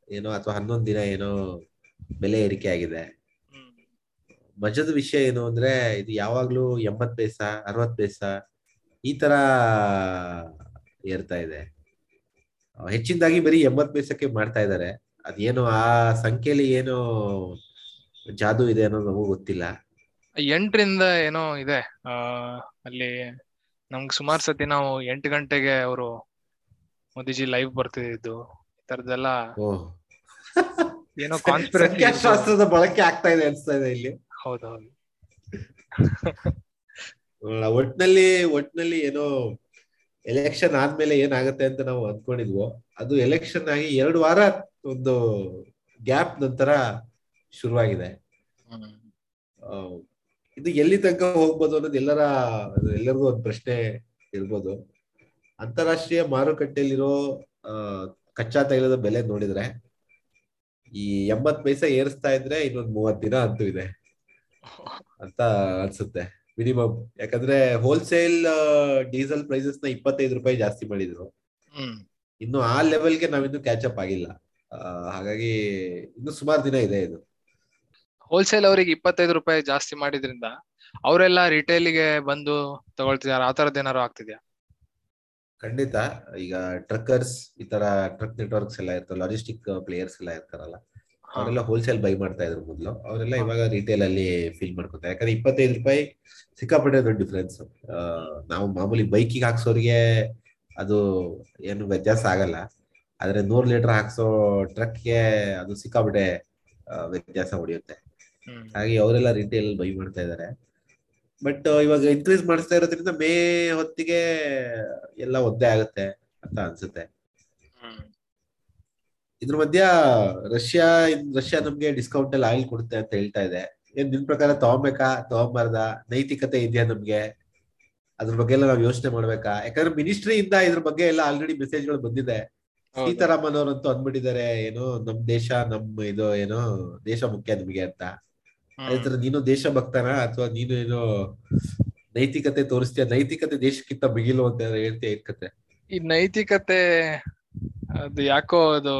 ಏನೋ 0.09 0.29
ಅಥವಾ 0.31 0.53
ಹನ್ನೊಂದು 0.53 0.87
ದಿನ 0.87 0.97
ಏನೋ 0.97 1.29
ಬೆಲೆ 2.19 2.39
ಏರಿಕೆ 2.41 2.69
ಆಗಿದೆ. 2.69 3.03
ಮಜದ 4.57 4.89
ವಿಷಯ 4.93 5.27
ಏನು 5.27 5.45
ಅಂದ್ರೆ 5.45 5.99
ಇದು 5.99 6.11
ಯಾವಾಗ್ಲೂ 6.11 6.79
ಎಂಬತ್ 6.79 7.17
ಪೈಸ 7.17 7.41
ಅರವತ್ 7.65 7.97
ಪೈಸ 7.97 8.23
ಈ 9.03 9.13
ತರ 9.13 9.33
ಏರ್ತಾ 11.05 11.35
ಇದೆ. 11.35 11.61
ಹೆಚ್ಚಿನದಾಗಿ 12.91 13.39
ಬರೀ 13.39 13.61
ಎಂಬತ್ 13.61 13.93
ಪೈಸಕ್ಕೆ 13.93 14.25
ಮಾಡ್ತಾ 14.25 14.59
ಇದ್ದಾರೆ. 14.59 14.89
ಅದೇನು 15.25 15.65
ಆ 15.75 15.81
ಸಂಖ್ಯೆಯಲ್ಲಿ 16.21 16.67
ಏನು 16.71 16.95
ಜಾದು 18.35 18.69
ಇದೆ 18.69 18.83
ಅನ್ನೋದು 18.83 19.07
ನಮಗೂ 19.09 19.25
ಗೊತ್ತಿಲ್ಲ. 19.25 19.63
ಎಂಟರಿಂದ 20.37 21.03
ಏನೋ 21.27 21.55
ಇದೆ. 21.55 21.79
ಅಲ್ಲಿ 22.85 23.09
ನಮ್ಗೆ 23.91 24.13
ಸುಮಾರು 24.15 24.41
ಸತಿ 24.41 24.65
ನಾವು 24.65 25.01
ಎಂಟು 25.01 25.29
ಗಂಟೆಗೆ 25.29 25.81
ಅವರು 25.81 26.07
ಮೋದಿಜಿ 27.15 27.45
ಲೈವ್ 27.45 27.71
ಬರ್ತಿದ್ದು 27.71 28.35
ಈ 28.79 28.83
ತರದೆಲ್ಲ 28.89 29.27
ಏನೋ 31.19 31.37
ಕಾನ್ಸ್ಪಿರಸಿ 31.39 32.65
ಬಳಕೆ 32.75 33.01
ಆಗ್ತಾ 33.01 33.29
ಇದೆ 33.29 33.45
ಅನ್ಸ್ತಾ 33.45 33.73
ಇದೆ 33.73 33.89
ಇಲ್ಲಿ. 33.91 34.11
ಹೌದೌದು. 34.43 34.89
ಒಟ್ನಲ್ಲಿ 37.71 38.27
ಒಟ್ನಲ್ಲಿ 38.57 38.99
ಏನೋ 38.99 39.25
ಎಲೆಕ್ಷನ್ 40.25 40.75
ಆದ್ಮೇಲೆ 40.81 41.13
ಏನಾಗುತ್ತೆ 41.23 41.65
ಅಂತ 41.69 41.81
ನಾವು 41.89 42.03
ಅಂದ್ಕೊಂಡಿದ್ವೋ 42.09 42.65
ಅದು 43.01 43.13
ಎಲೆಕ್ಷನ್ 43.25 43.67
ಆಗಿ 43.75 43.87
ಎರಡು 44.03 44.19
ವಾರ 44.23 44.39
ಒಂದು 44.93 45.13
ಗ್ಯಾಪ್ 45.99 46.35
ನಂತರ 46.43 46.69
ಶುರುವಾಗಿದೆ. 47.53 48.09
ಇದು 50.57 50.69
ಎಲ್ಲಿ 50.81 50.97
ತನಕ 51.03 51.23
ಹೋಗ್ಬೋದು 51.41 51.73
ಅನ್ನೋದು 51.77 51.97
ಎಲ್ಲರ, 52.01 52.21
ಎಲ್ಲರಿಗೂ 52.99 53.25
ಒಂದು 53.31 53.43
ಪ್ರಶ್ನೆ 53.47 53.75
ಇರ್ಬೋದು 54.37 54.73
ಅಂತಾರಾಷ್ಟ್ರೀಯ 55.59 56.21
ಮಾರುಕಟ್ಟೆಯಲ್ಲಿರೋ 56.35 57.11
ಕಚ್ಚಾ 58.39 58.61
ತೈಲದ 58.69 58.95
ಬೆಲೆ 59.05 59.19
ನೋಡಿದ್ರೆ, 59.31 59.65
ಈ 60.91 61.05
ಎಂಬತ್ 61.27 61.61
ಪೈಸೆ 61.65 61.87
ಏರಿಸ್ತಾ 61.99 62.29
ಇದ್ರೆ 62.37 62.57
ಇನ್ನೊಂದ್ 62.67 62.91
ಮೂವತ್ 62.97 63.21
ದಿನ 63.25 63.35
ಅಂತೂ 63.47 63.63
ಇದೆ 63.71 63.85
ಅಂತ 65.23 65.39
ಅನ್ಸುತ್ತೆ 65.83 66.23
ಮಿನಿಮಮ್ 66.57 66.95
ಯಾಕಂದ್ರೆ 67.21 67.57
ಹೋಲ್ಸೇಲ್ 67.85 68.37
ಡೀಸೆಲ್ 69.13 69.45
ಪ್ರೈಸಸ್ನ 69.49 69.87
ಇಪ್ಪತ್ತೈದು 69.95 70.33
ರೂಪಾಯಿ 70.39 70.57
ಜಾಸ್ತಿ 70.63 70.85
ಮಾಡಿದ್ರು. 70.91 71.25
ಇನ್ನು 72.41 72.59
ಆ 72.73 72.77
ಲೆವೆಲ್ಗೆ 72.93 73.27
ನಾವಿನ್ನು 73.33 73.59
ಕ್ಯಾಚ್ 73.67 73.85
ಅಪ್ 73.89 73.99
ಆಗಿಲ್ಲ. 74.03 74.27
ಹಾಗಾಗಿ 75.15 75.51
ಇನ್ನು 76.17 76.31
ಸುಮಾರು 76.39 76.61
ದಿನ 76.67 76.77
ಇದೆ 76.87 76.99
ಇದು. 77.07 77.17
ಹೋಲ್ಸೇಲ್ 78.31 78.67
ಅವರಿಗೆ 78.69 78.91
ಇಪ್ಪತ್ತೈದು 78.97 79.33
ರೂಪಾಯಿ 79.39 79.61
ಜಾಸ್ತಿ 79.71 79.95
ಮಾಡಿದ್ರಿಂದ 80.03 80.47
ಅವರೆಲ್ಲ 81.09 81.39
ರಿಟೇಲ್ಗೆ 81.57 82.07
ಬಂದು 82.29 82.55
ತಗೊಳ್ತಿದಾರ. 82.97 83.41
ಆ 83.49 83.53
ತರದ್ 83.59 83.79
ಏನಾರು 83.81 83.99
ಆಗ್ತಿದ್ಯಾ? 84.05 84.39
ಖಂಡಿತ. 85.63 85.95
ಈಗ 86.45 86.55
ಟ್ರಕ್ಕರ್ಸ್ 86.89 87.35
ಈ 87.61 87.65
ತರ 87.73 87.83
ಟ್ರಕ್ 88.17 88.37
ನೆಟ್ವರ್ಕ್ಸ್ 88.41 88.79
ಎಲ್ಲ 88.81 88.91
ಇರ್ತಾರೆ 88.99 89.19
ಲಾಜಿಸ್ಟಿಕ್ 89.23 89.67
ಪ್ಲೇಯರ್ಸ್ 89.87 90.17
ಎಲ್ಲ 90.21 90.31
ಇರ್ತಾರಲ್ಲ. 90.39 90.77
ಅವರೆಲ್ಲ 91.35 91.61
ಹೋಲ್ಸೇಲ್ 91.69 91.99
ಬೈ 92.05 92.13
ಮಾಡ್ತಾ 92.23 92.43
ಇದ್ರು 92.47 92.61
ಮೊದಲು. 92.69 92.91
ಅವರೆಲ್ಲ. 93.07 93.35
ಇವಾಗ 93.43 93.61
ರಿಟೇಲ್ 93.75 94.03
ಅಲ್ಲಿ 94.07 94.25
ಫೀಲ್ 94.57 94.75
ಮಾಡ್ಕೊತಾರೆ. 94.79 95.11
ಯಾಕಂದ್ರೆ 95.13 95.33
ಇಪ್ಪತ್ತೈದು 95.37 95.73
ರೂಪಾಯಿ 95.79 96.01
ಸಿಕ್ಕಾಪಟ್ಟೆ 96.59 96.99
ದೊಡ್ಡ 97.07 97.17
ಡಿಫ್ರೆನ್ಸ್ 97.23 97.57
ನಾವು 98.51 98.65
ಮಾಮೂಲಿ 98.77 99.05
ಬೈಕಿಗೆ 99.15 99.45
ಹಾಕ್ಸೋರಿಗೆ 99.47 99.99
ಅದು 100.81 100.97
ಏನು 101.71 101.83
ವ್ಯತ್ಯಾಸ 101.93 102.23
ಆಗಲ್ಲ. 102.33 102.57
ಆದ್ರೆ 103.19 103.39
ನೂರ್ 103.51 103.67
ಲೀಟರ್ 103.71 103.93
ಹಾಕ್ಸೋ 103.97 104.27
ಟ್ರಕ್ಗೆ 104.77 105.19
ಅದು 105.61 105.73
ಸಿಕ್ಕಾಪಟ್ಟೆ 105.83 106.25
ವ್ಯತ್ಯಾಸ 107.13 107.51
ಹೊಡೆಯುತ್ತೆ 107.61 107.95
ಹಾಗೆ 108.75 108.95
ಅವರೆಲ್ಲ 109.03 109.29
ರಿಟೇಲ್ 109.41 109.69
ಬೈ 109.81 109.89
ಮಾಡ್ತಾ 109.99 110.21
ಇದ್ದಾರೆ. 110.25 110.47
ಬಟ್ 111.41 111.67
ಇವಾಗ 111.85 112.03
ಇನ್ಕ್ರೀಸ್ 112.15 112.43
ಮಾಡಿಸ್ತಾ 112.49 112.75
ಇರೋದ್ರಿಂದ 112.77 113.11
ಮೇ 113.21 113.31
ಹೊತ್ತಿಗೆ 113.79 114.19
ಎಲ್ಲ 115.25 115.37
ಒದ್ದೆ 115.49 115.67
ಆಗುತ್ತೆ 115.73 116.05
ಅಂತ 116.45 116.57
ಅನ್ಸುತ್ತೆ. 116.67 117.03
ಇದ್ರ 119.43 119.57
ಮಧ್ಯ 119.57 119.83
ರಷ್ಯಾ 120.53 120.87
ರಷ್ಯಾ 121.35 121.59
ನಮ್ಗೆ 121.59 121.91
ಡಿಸ್ಕೌಂಟ್ 121.91 122.33
ಅಲ್ಲಿ 122.33 122.47
ಆಯಿಲ್ 122.47 122.65
ಕೊಡುತ್ತೆ 122.65 122.97
ಅಂತ 122.97 123.13
ಹೇಳ್ತಾ 123.13 123.41
ಇದೆ. 123.41 123.63
ಏನ್ 123.97 124.09
ನಿನ್ 124.11 124.25
ಪ್ರಕಾರ 124.25 124.53
ತಗೊಂಬೇಕಾ? 124.53 125.21
ತಗೊಂಬಾರ್ದ? 125.29 125.75
ನೈತಿಕತೆ 126.09 126.59
ಇದೆಯಾ 126.59 126.85
ನಮ್ಗೆ? 126.85 127.21
ಅದ್ರ 128.19 128.35
ಬಗ್ಗೆ 128.35 128.53
ಎಲ್ಲ 128.53 128.65
ನಾವು 128.65 128.81
ಯೋಚನೆ 128.81 129.09
ಮಾಡ್ಬೇಕಾ? 129.11 129.53
ಯಾಕಂದ್ರೆ 129.65 129.95
ಮಿನಿಸ್ಟ್ರಿ 129.95 130.35
ಇಂದ 130.35 130.53
ಇದ್ರ 130.53 130.79
ಬಗ್ಗೆ 130.79 131.03
ಎಲ್ಲ 131.03 131.21
ಆಲ್ರೆಡಿ 131.25 131.53
ಮೆಸೇಜ್ಗಳು 131.53 131.97
ಬಂದಿದೆ. 131.97 132.39
ಹೌದು. 132.95 133.11
ಸೀತಾರಾಮನ್ 133.11 133.55
ಅವರಂತೂ 133.55 133.89
ಅಂದ್ಬಿಟ್ಟಿದ್ದಾರೆ 133.89 134.61
ಏನೋ 134.61 134.85
ನಮ್ 135.05 135.27
ದೇಶ 135.27 135.51
ನಮ್ 135.51 136.03
ಇದು 136.03 136.35
ಏನೋ 136.35 136.59
ದೇಶ 137.05 137.23
ಮುಖ್ಯ 137.23 137.55
ನಿಮ್ಗೆ 137.55 137.81
ಅಂತ. 137.81 138.03
ಅದೇ 138.77 138.97
ತರ 139.03 139.15
ನೀನು 139.15 139.45
ದೇಶ 139.45 139.67
ಭಕ್ತನ? 139.67 140.09
ಅಥವಾ 140.27 140.47
ನೀನು 140.47 140.73
ಏನೋ 140.73 141.01
ನೈತಿಕತೆ 142.15 142.63
ತೋರಿಸ್ತೀಯ? 142.63 143.03
ನೈತಿಕತೆ 143.05 143.57
ದೇಶಕ್ಕಿಂತ 143.61 144.05
ಬಿಗಿಲು 144.05 144.45
ಅಂತ 144.45 144.61
ಹೇಳ್ತೀಯ 144.61 145.15
ಕತೆ? 145.15 145.49
ಈ 145.91 145.99
ನೈತಿಕತೆ 145.99 146.81
ಅದು 148.03 148.21
ಯಾಕೋ 148.21 148.73
ಅದು 148.73 148.95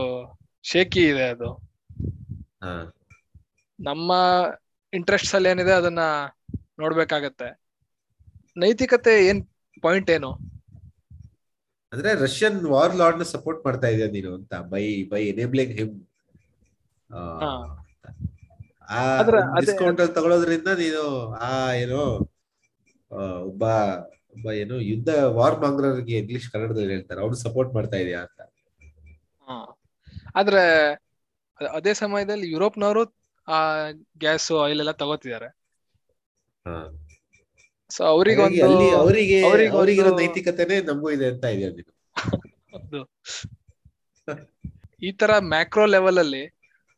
ಶೇಕಿ 0.63 1.03
ಇದೆ 1.03 1.29
ಅದು. 1.29 1.53
ಹಾ. 2.63 2.93
ನಮ್ಮ 3.79 4.11
ಇಂಟ್ರೆಸ್ಟ್ 4.93 5.35
ಅಲ್ಲಿ 5.35 5.49
ಏನಿದೆ 5.49 5.71
ಅದನ್ನ 5.71 5.99
ನೋಡ್ಬೇಕಾಗತ್ತೆ. 6.79 7.59
ನೈತಿಕತೆ 8.57 9.27
ಏನ್ 9.27 9.47
ಪಾಯಿಂಟ್ 9.81 10.11
ಏನು? 10.11 10.31
ಅಂದ್ರೆ 11.93 12.13
ರಷ್ಯನ್ 12.13 12.65
ವಾರ್ 12.65 12.95
ಲಾರ್ಡ್ನ 12.95 13.23
ಸಪೋರ್ಟ್ 13.23 13.65
ಮಾಡ್ತಾ 13.65 13.87
ಇದೀಯ 13.87 14.07
ನೀನು 14.07 14.33
ಅಂತ 14.33 14.53
by 14.69 15.03
by 15.03 15.27
enabling 15.27 15.71
him 15.71 16.05
discount 19.59 20.01
ಅಲ್ಲಿ 20.01 20.15
ತಗೊಳೋದ್ರಿಂದ 20.15 20.67
ನೀನು 20.67 21.31
ಆ 21.31 21.73
ಏನು 21.73 22.01
ಒಬ್ಬ 23.45 23.63
ಒಬ್ಬ 24.35 24.51
ಏನು 24.51 24.81
ಯುದ್ಧ 24.81 25.09
ವಾರ್ 25.09 25.59
ಮಾಂಗ್ರರಿಗೆ 25.59 26.17
ಇಂಗ್ಲಿಷ್ 26.17 26.51
ಕನ್ನಡದಲ್ಲಿ 26.51 26.89
ಹೇಳ್ತಾರೆ. 26.89 27.21
ಅವ್ರು 27.21 27.35
ಸಪೋರ್ಟ್ 27.35 27.73
ಮಾಡ್ತಾ 27.73 27.97
ಇದೆಯಾ 27.97 28.19
ಅಂತ. 28.19 28.42
ಹಾ. 29.53 29.59
ಆದ್ರೆ 30.35 30.63
ಅದೇ 31.59 31.93
ಸಮಯದಲ್ಲಿ 31.93 32.51
ಯುರೋಪ್ನವರು 32.51 33.01
ಆ 33.47 33.59
ಗ್ಯಾಸ್ 34.17 34.51
ಆಯಿಲ್ 34.57 34.79
ಎಲ್ಲ 34.79 34.91
ತಗೋತಿದ್ದಾರೆ 34.93 35.49
ಹಾ. 36.65 36.75
ಸೊ 37.91 38.03
ಅವ್ರಿಗೆ 38.05 38.41
ಹಾಗಾಗಿ 38.41 38.61
ಅಲ್ಲಿ 38.61 38.87
ಅವರಿಗೆ 38.99 39.37
ಅವ್ರಿಗೊಂದು- 39.43 39.77
ಅವರಿಗಿರೋ 39.77 40.11
ನೈತಿಕತೆನೇ 40.17 40.81
ನಮಗೂ 40.81 41.09
ಇದೆ 41.11 41.27
ಅಂತ 41.27 41.45
ಇದೆ 41.55 41.83
ಈ 45.01 45.11
ತರ 45.13 45.31
ಮ್ಯಾಕ್ರೋ 45.45 45.85
ಲೆವೆಲ್ 45.85 46.17
ಅಲ್ಲಿ 46.17 46.43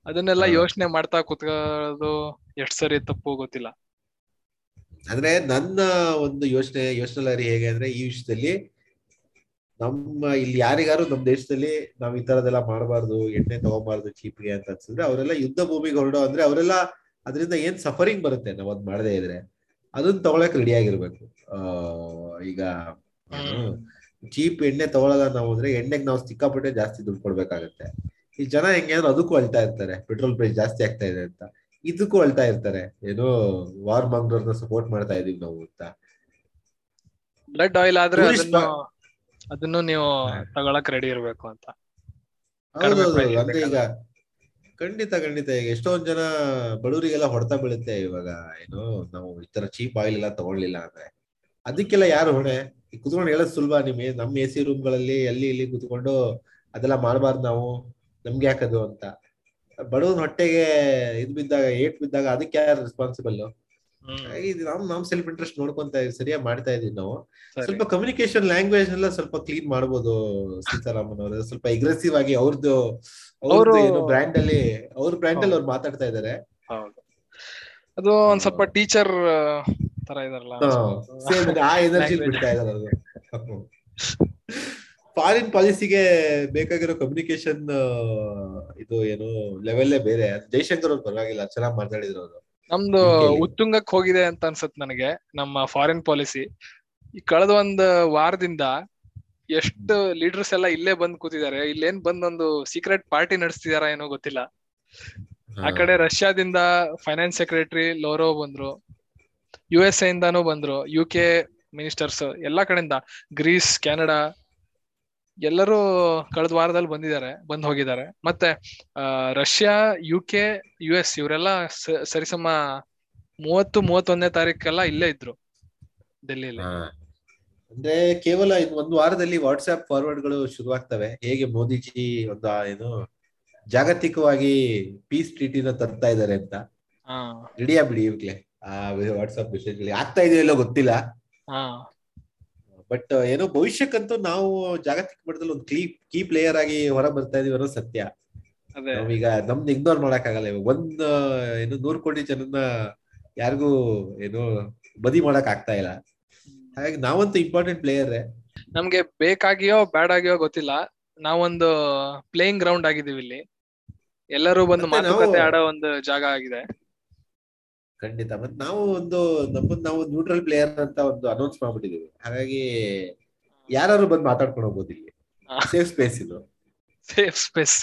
ಅದನ್ನೆಲ್ಲ. 0.06 0.44
ಯೋಚನೆ 0.54 0.86
ಮಾಡ್ತಾ 0.86 1.22
ಕುತ್ಕೊಳ್ಳೋದು 1.22 2.12
ಎಷ್ಟ್ 2.58 2.76
ಸರಿ 2.76 3.00
ತಪ್ಪು 3.06 3.36
ಗೊತ್ತಿಲ್ಲ 3.36 3.70
ಅಂದ್ರೆ 5.10 5.32
ನನ್ನ 5.46 5.80
ಒಂದು 6.18 6.46
ಯೋಚನೆ 6.48 6.96
ಯೋಚನೆ 6.96 7.22
ಹೇಗೆ 7.44 7.68
ಅಂದ್ರೆ 7.68 7.88
ಈ 7.89 8.04
ವಿಷಯದಲ್ಲಿ 8.04 8.54
ನಮ್ಮ 9.80 10.26
ಇಲ್ಲಿ 10.36 10.60
ಯಾರಿಗಾರು 10.60 11.04
ನಮ್ಮ 11.10 11.24
ದೇಶದಲ್ಲಿ 11.26 11.72
ನಾವ್ 12.02 12.14
ಈ 12.18 12.22
ತರದೆಲ್ಲ 12.22 12.60
ಮಾಡಬಾರ್ದು 12.70 13.18
ಎಣ್ಣೆ 13.40 13.58
ತಗೋಬಾರ್ದು 13.58 14.10
ಚೀಪ್ಗೆ 14.20 14.52
ಅಂತ 14.52 14.70
ಅನ್ಸಿದ್ರೆ 14.70 15.04
ಅವರೆಲ್ಲ 15.04 15.34
ಯುದ್ಧ 15.44 15.62
ಭೂಮಿಗೆ 15.72 15.98
ಹೊರಡೋ 15.98 16.22
ಅಂದ್ರೆ 16.28 16.44
ಅವರೆಲ್ಲ 16.44 16.76
ಅದರಿಂದ 17.26 17.56
ಏನ್ 17.66 17.78
ಸಫರಿಂಗ್ 17.86 18.22
ಬರುತ್ತೆ 18.26 18.52
ನಾವ್ 18.52 18.70
ಅದ್ 18.74 18.84
ಮಾಡದೇ 18.90 19.14
ಇದ್ರೆ? 19.20 19.38
ಅದನ್ನ 19.94 20.19
ತಗೊಳಕ್ 20.26 20.56
ರೆಡಿ 20.60 20.73
ಆಗಿರ್ಬೇಕು. 20.80 21.23
ಈಗ 22.44 22.62
ಚೀಪ್ 24.23 24.62
ಎಣ್ಣೆ 24.69 24.86
ತಗೊಳಲ್ಲ 24.96 25.26
ನಾವು 25.38 25.50
ಅಂದ್ರೆ 25.54 25.69
ಎಣ್ಣೆಗೆ 25.80 26.06
ನಾವು 26.06 26.19
ಸಿಕ್ಕಾಪಟ್ಟೆ 26.30 26.71
ಜಾಸ್ತಿ 26.80 27.00
ದುಡ್ಡು 27.08 27.21
ಕೊಡ್ಬೇಕಾಗತ್ತೆ. 27.26 27.88
ಈ 28.40 28.46
ಜನ 28.54 28.65
ಹೆಂಗೆ 28.76 28.94
ಅಂದ್ರೆ 28.98 29.10
ಅದಕ್ಕೂ 29.13 29.34
ಅಳ್ತಾ 29.40 29.60
ಇರ್ತಾರೆ 29.65 29.96
ಪೆಟ್ರೋಲ್ 30.08 30.36
ಪ್ರೈಸ್ 30.40 30.56
ಜಾಸ್ತಿ 30.62 30.84
ಆಗ್ತಾ 30.88 31.06
ಇದೆ 31.12 31.21
ಅಂತ. 31.30 31.42
ಇದಕ್ಕೂ 31.86 32.17
ಅಳ್ತಾ 32.26 32.44
ಇರ್ತಾರೆ 32.52 32.82
ಏನೋ 33.12 33.28
ವಾರ್ 33.88 34.08
ಮಾಂಗ್ರವ್ರನ್ನ 34.13 34.56
ಸಪೋರ್ಟ್ 34.63 34.88
ಮಾಡ್ತಾ 34.94 35.15
ಇದೀವಿ 35.21 35.40
ನಾವು 35.46 35.58
ಅಂತ. 35.67 35.82
ಬ್ಲಡ್ 37.50 37.78
ಆಯಿಲ್ 37.78 38.00
ಆದ್ರೆ 38.04 38.23
ಅದನ್ನು 39.46 39.79
ನೀವು 39.87 40.08
ತಗೊಳಕ್ 40.56 40.91
ರೆಡಿ 40.96 41.10
ಇರ್ಬೇಕು 41.13 41.46
ಅಂತ. 41.52 41.65
ಅಂದ್ರೆ 42.75 43.13
ಈಗ 43.62 43.77
ಖಂಡಿತ 44.79 45.13
ಖಂಡಿತ 45.23 45.50
ಈಗ 45.58 45.67
ಎಷ್ಟೊಂದ್ 45.73 46.08
ಜನ 46.08 46.21
ಬಡವರಿಗೆಲ್ಲ 46.83 47.27
ಹೊಡೆತ 47.33 47.54
ಬೀಳುತ್ತೆ 47.62 47.96
ಇವಾಗ. 48.06 48.27
ಏನು 48.63 48.81
ನಾವು 49.13 49.29
ಈ 49.41 49.50
ತರ 49.54 49.67
ಚೀಪ್ 49.75 49.98
ಆಯಿಲ್ 50.02 50.17
ಎಲ್ಲ 50.19 50.29
ತಗೊಳ್ಲಿಲ್ಲ 50.39 50.77
ಅಂದ್ರೆ. 50.85 51.06
ಅದಕ್ಕೆಲ್ಲ 51.65 52.06
ಯಾರು 52.12 52.31
ಹೊಣೆ? 52.33 52.56
ಕುತ್ಕೊಂಡು 52.96 53.29
ಹೇಳೋದ್ 53.31 53.54
ಸುಲಭ 53.54 53.77
ನಿಮಗೆ 53.87 54.10
ನಮ್ಮ 54.19 54.37
ಎ 54.37 54.48
ಸಿ 54.48 54.60
ರೂಮ್ಗಳಲ್ಲಿ 54.67 55.17
ಅಲ್ಲಿ 55.27 55.48
ಇಲ್ಲಿ 55.54 55.65
ಕುತ್ಕೊಂಡು 55.73 56.13
ಅದೆಲ್ಲ 56.73 56.96
ಮಾಡಬಾರ್ದು 57.06 57.43
ನಾವು. 57.43 57.67
ನಮ್ಗೆ 58.25 58.46
ಯಾಕದು 58.48 58.79
ಅಂತ? 58.85 59.04
ಬಡವನ 59.77 60.19
ಹೊಟ್ಟೆಗೆ 60.23 60.63
ಇದ್ 61.21 61.33
ಬಿದ್ದಾಗ 61.37 61.65
ಏಟ್ 61.81 61.98
ಬಿದ್ದಾಗ 62.02 62.27
ಅದಕ್ಕೆ 62.35 62.58
ಯಾರು 62.62 62.79
ರೆಸ್ಪಾನ್ಸಿಬಲ್ 62.83 63.39
ನಮ್ 64.63 64.89
ನಮ್ 64.89 65.06
ಸೆಲ್ಫ್ 65.06 65.27
ಇಂಟ್ರೆಸ್ಟ್ 65.27 65.60
ನೋಡ್ಕೊಂತ 65.60 65.95
ಸರಿಯಾಗಿ 65.95 66.43
ಮಾಡ್ತಾ 66.43 66.71
ಇದೀವಿ 66.71 66.93
ನಾವು. 66.93 67.31
ಸ್ವಲ್ಪ 67.63 67.83
ಕಮ್ಯುನಿಕೇಶನ್ 67.83 68.45
ಲ್ಯಾಂಗ್ವೇಜ್ 68.45 68.89
ಎಲ್ಲ 68.89 69.10
ಸ್ವಲ್ಪ 69.10 69.35
ಕ್ಲೀನ್ 69.35 69.67
ಮಾಡ್ಬೋದು 69.67 70.13
ಸೀತಾರಾಮನ್ 70.62 71.19
ಅವರು. 71.19 71.43
ಸ್ವಲ್ಪ 71.43 71.67
ಅಗ್ರೆಸಿವ್ 71.67 72.15
ಆಗಿ 72.15 72.33
ಅವ್ರದ್ದು 72.33 72.75
ಅವ್ರದ್ದು 73.43 73.60
ಅವ್ರು- 73.60 73.83
ಏನು 73.85 74.06
ಬ್ರ್ಯಾಂಡ್ 74.06 74.37
ಅಲ್ಲಿ 74.37 74.87
ಅವ್ರ 74.87 75.15
ಬ್ರ್ಯಾಂಡ್ 75.15 75.41
ಅಲ್ಲಿ 75.41 75.56
ಅವ್ರು 75.56 75.67
ಮಾತಾಡ್ತಾ 75.67 76.06
ಇದಾರೆ. 76.06 76.31
ಅದು 77.97 78.12
ಒಂದ್ 78.12 78.41
ಸ್ವಲ್ಪ 78.41 78.62
ಟೀಚರ್ 78.62 79.08
ತರ 80.08 80.17
ಇದಾರಲ್ಲ. 80.17 80.53
ಆ 81.60 81.79
ಎನರ್ಜಿ. 81.79 82.15
ಬಿಡ್ತಾ 82.15 82.51
ಇದಾರೆ 82.51 82.69
ಅವರು. 82.69 83.71
ಫಾರಿನ್ 85.15 85.53
ಪಾಲಿಸಿಗೆ 85.53 86.01
ಬೇಕಾಗಿರೋ 86.45 86.95
ಕಮ್ಯುನಿಕೇಶನ್ 86.95 87.69
ಇದು 88.79 89.06
ಏನು 89.06 89.60
ಲೆವೆಲ್ಲೇ 89.63 89.99
ಬೇರೆ. 89.99 90.51
ಜೈಶಂಕರ್ 90.51 90.89
ಅವ್ರು 90.89 91.03
ಪರವಾಗಿಲ್ಲ. 91.03 91.45
ಚೆನ್ನಾಗಿ 91.45 91.75
ಮಾತಾಡಿದ್ರು 91.75 92.19
ಅವರು. 92.19 92.44
ನಮ್ದು 92.72 93.02
ಉತ್ತುಂಗಕ್ಕೆ 93.46 93.92
ಹೋಗಿದೆ 93.92 94.24
ಅಂತ 94.30 94.44
ಅನ್ಸತ್ 94.44 94.76
ನನಗೆ 94.76 95.10
ನಮ್ಮ 95.40 95.66
ಫಾರಿನ್ 95.74 96.04
ಪಾಲಿಸಿ 96.06 96.44
ಈ 97.13 97.22
ಕಳೆದ 97.28 97.52
ಒಂದ್ 97.60 97.84
ವಾರದಿಂದ 98.16 98.63
ಎಷ್ಟು 99.50 99.96
ಲೀಡರ್ಸ್ 100.22 100.54
ಎಲ್ಲ 100.54 100.68
ಇಲ್ಲೇ 100.76 100.94
ಬಂದ್ 101.02 101.18
ಕೂತಿದ್ದಾರೆ 101.22 101.60
ಇಲ್ಲೇನ್ 101.72 102.00
ಬಂದ್ 102.04 102.26
ಒಂದು 102.30 102.46
ಸೀಕ್ರೆಟ್ 102.72 103.04
ಪಾರ್ಟಿ 103.10 103.36
ನಡೆಸ್ತಿದಾರ 103.38 103.84
ಏನೋ 103.94 104.06
ಗೊತ್ತಿಲ್ಲ. 104.13 104.40
ಆ 105.62 105.70
ಕಡೆ 105.78 105.94
ರಷ್ಯಾದಿಂದ 106.04 106.60
ಫೈನಾನ್ಸ್ 107.06 107.38
ಸೆಕ್ರೆಟರಿ 107.40 107.86
ಲೋರೋ 108.04 108.30
ಬಂದ್ರು 108.40 108.72
ಯು 109.72 109.82
ಎಸ್ 109.84 110.02
ಎ 110.04 110.10
ಇಂದಾನು 110.13 110.42
ಬಂದ್ರು 110.48 110.78
ಯು 110.96 111.04
ಕೆ 111.08 111.26
ಮಿನಿಸ್ಟರ್ಸ್ 111.74 112.20
ಎಲ್ಲಾ 112.48 112.63
ಕಡೆಯಿಂದ 112.66 112.96
ಗ್ರೀಸ್ 113.40 113.72
ಕೆನಡಾ 113.80 114.20
ಎಲ್ಲರೂ 115.38 115.77
ಕಳೆದ 116.36 116.52
ವಾರದಲ್ಲಿ 116.52 116.90
ಬಂದಿದ್ದಾರೆ 116.90 117.48
ಬಂದ್ 117.48 117.65
ಹೋಗಿದ್ದಾರೆ. 117.65 118.06
ಮತ್ತೆ 118.25 118.50
Russia 119.33 119.94
U 120.04 120.19
K 120.21 120.44
U 120.81 120.96
S 120.96 121.19
ಇವರೆಲ್ಲ 121.19 121.48
ಸರಿಸಮ 122.04 122.48
ಮೂವತ್ತು 123.40 123.81
ಮೂವತ್ತೊಂದನೇ 123.81 124.29
ತಾರೀಕೆಲ್ಲ 124.29 124.81
ಇಲ್ಲೇ 124.81 125.10
ಇದ್ರು 125.10 125.33
ಡೆಲ್ಲಿಯಲ್ಲಿ 126.27 126.62
ಅಂದ್ರೆ 127.71 128.19
ಕೇವಲ 128.19 128.52
ಒಂದು 128.71 128.96
ವಾರದಲ್ಲಿ 128.98 129.38
ವಾಟ್ಸ್ಆಪ್ 129.38 129.88
ಫಾರ್ವರ್ಡ್ಗಳು 129.88 130.48
ಶುರುವಾಗ್ತವೆ. 130.48 131.19
ಹೇಗೆ 131.23 131.46
ಮೋದಿಜಿ 131.46 132.27
ಒಂದು 132.27 132.67
ಏನು 132.67 132.90
ಜಾಗತಿಕವಾಗಿ 133.67 134.54
ಪೀಸ್ 135.08 135.31
ಟ್ರೀಟಿನ 135.31 135.71
ತರ್ತಾ 135.71 136.08
ಇದ್ದಾರೆ 136.08 136.33
ಅಂತ. 136.33 136.54
ರೆಡಿಯಾ 137.60 137.83
ಬಿಡಿ 137.83 138.04
ಇವಾಗ್ಲೇ 138.04 138.48
ಆ 138.63 138.92
ವಾಟ್ಸ್ಆಪ್ 138.92 139.52
ಮೆಸೇಜ್ 139.52 139.92
ಆಗ್ತಾ 139.92 140.21
ಇದೆಯೋ 140.21 140.40
ಇಲ್ಲೋ 140.40 140.56
ಗೊತ್ತಿಲ್ಲ. 140.56 140.92
ಹಾ. 141.50 141.92
ಬಟ್ 142.92 143.13
ಏನೋ 143.33 143.46
ಭವಿಷ್ಯಕ್ಕಂತೂ 143.56 144.15
ನಾವು 144.29 144.48
ಜಾಗತಿಕ 144.88 145.17
ಮಟ್ಟದಲ್ಲಿ 145.27 145.54
ಒಂದು 145.56 145.65
ಕ್ಲೀ 145.71 145.81
ಕೀ 146.12 146.19
ಪ್ಲೇಯರ್ 146.31 146.58
ಆಗಿ 146.63 146.77
ಹೊರ 146.96 147.08
ಬರ್ತಾ 147.17 147.40
ಇದೀವಿ 147.42 147.56
ಅನ್ನೋ 147.58 147.69
ಸತ್ಯ. 147.77 148.02
ಈಗ 149.15 149.27
ನಮ್ದು 149.50 149.71
ಇಗ್ನೋರ್ 149.75 150.02
ಮಾಡಕ್ 150.06 150.27
ಆಗಲ್ಲ 150.29 150.48
ಇವಾಗ. 150.52 150.65
ಒಂದ್ 150.73 151.04
ಏನು 151.63 151.75
ನೂರ್ 151.86 152.00
ಕೋಟಿ 152.06 152.21
ಜನನ್ನ 152.31 152.60
ಯಾರಿಗೂ 153.38 153.69
ಏನು 154.25 154.42
ಬದಿ 155.06 155.21
ಮಾಡಕ್ 155.27 155.50
ಆಗ್ತಾ 155.54 155.73
ಇಲ್ಲ. 155.81 155.92
ಹಾಗಾಗಿ 156.77 156.98
ನಾವಂತೂ 157.08 157.38
ಇಂಪಾರ್ಟೆಂಟ್ 157.46 157.81
ಪ್ಲೇಯರ್ 157.86 158.15
ನಮ್ಗೆ 158.75 159.00
ಬೇಕಾಗಿಯೋ 159.21 159.77
ಬ್ಯಾಡ್ 159.94 160.13
ಆಗಿಯೋ 160.15 160.36
ಗೊತ್ತಿಲ್ಲ. 160.38 160.71
ನಾವೊಂದು 161.19 161.67
ಪ್ಲೇಯಿಂಗ್ 162.33 162.62
ಗ್ರೌಂಡ್ 162.63 162.88
ಆಗಿದೀವಿ 162.90 163.21
ಇಲ್ಲಿ. 163.25 163.40
ಎಲ್ಲರೂ 164.29 164.62
ಬಂದು 164.71 164.88
ಮಾತುಕತೆ 164.94 165.40
ಆಡೋ 165.46 165.60
ಒಂದು 165.71 165.90
ಜಾಗ 166.10 166.23
ಆಗಿದೆ. 166.36 166.62
ಖಂಡಿತ. 168.00 168.31
ಮತ್ತೆ 168.41 168.58
ನಾವು 168.65 168.81
ಒಂದು 169.00 169.19
ನಮ್ಮದು 169.56 169.83
ನಾವು 169.87 170.00
ನ್ಯೂಟ್ರಲ್ 170.13 170.43
ಪ್ಲೇಯರ್ 170.48 170.73
ಅಂತ 170.85 171.00
ಒಂದು 171.12 171.27
ಅನೌನ್ಸ್ 171.33 171.58
ಮಾಡ್ಬಿಟ್ಟಿದೀವಿ. 171.63 172.10
ಹಾಗಾಗಿ 172.25 172.62
ಯಾರು 173.69 174.08
ಬಂದು 174.13 174.25
ಮಾತಾಡ್ಕೊಂಡು 174.31 174.67
ಹೋಗ್ಬೋದು 174.69 174.91
ಇಲ್ಲಿ. 174.96 175.12
ಸೇಫ್ 175.71 175.89
ಸ್ಪೇಸ್ 175.93 176.17
ಇದು. 176.25 176.37
ಸೇಫ್ 177.10 177.37
ಸ್ಪೇಸ್ 177.48 177.77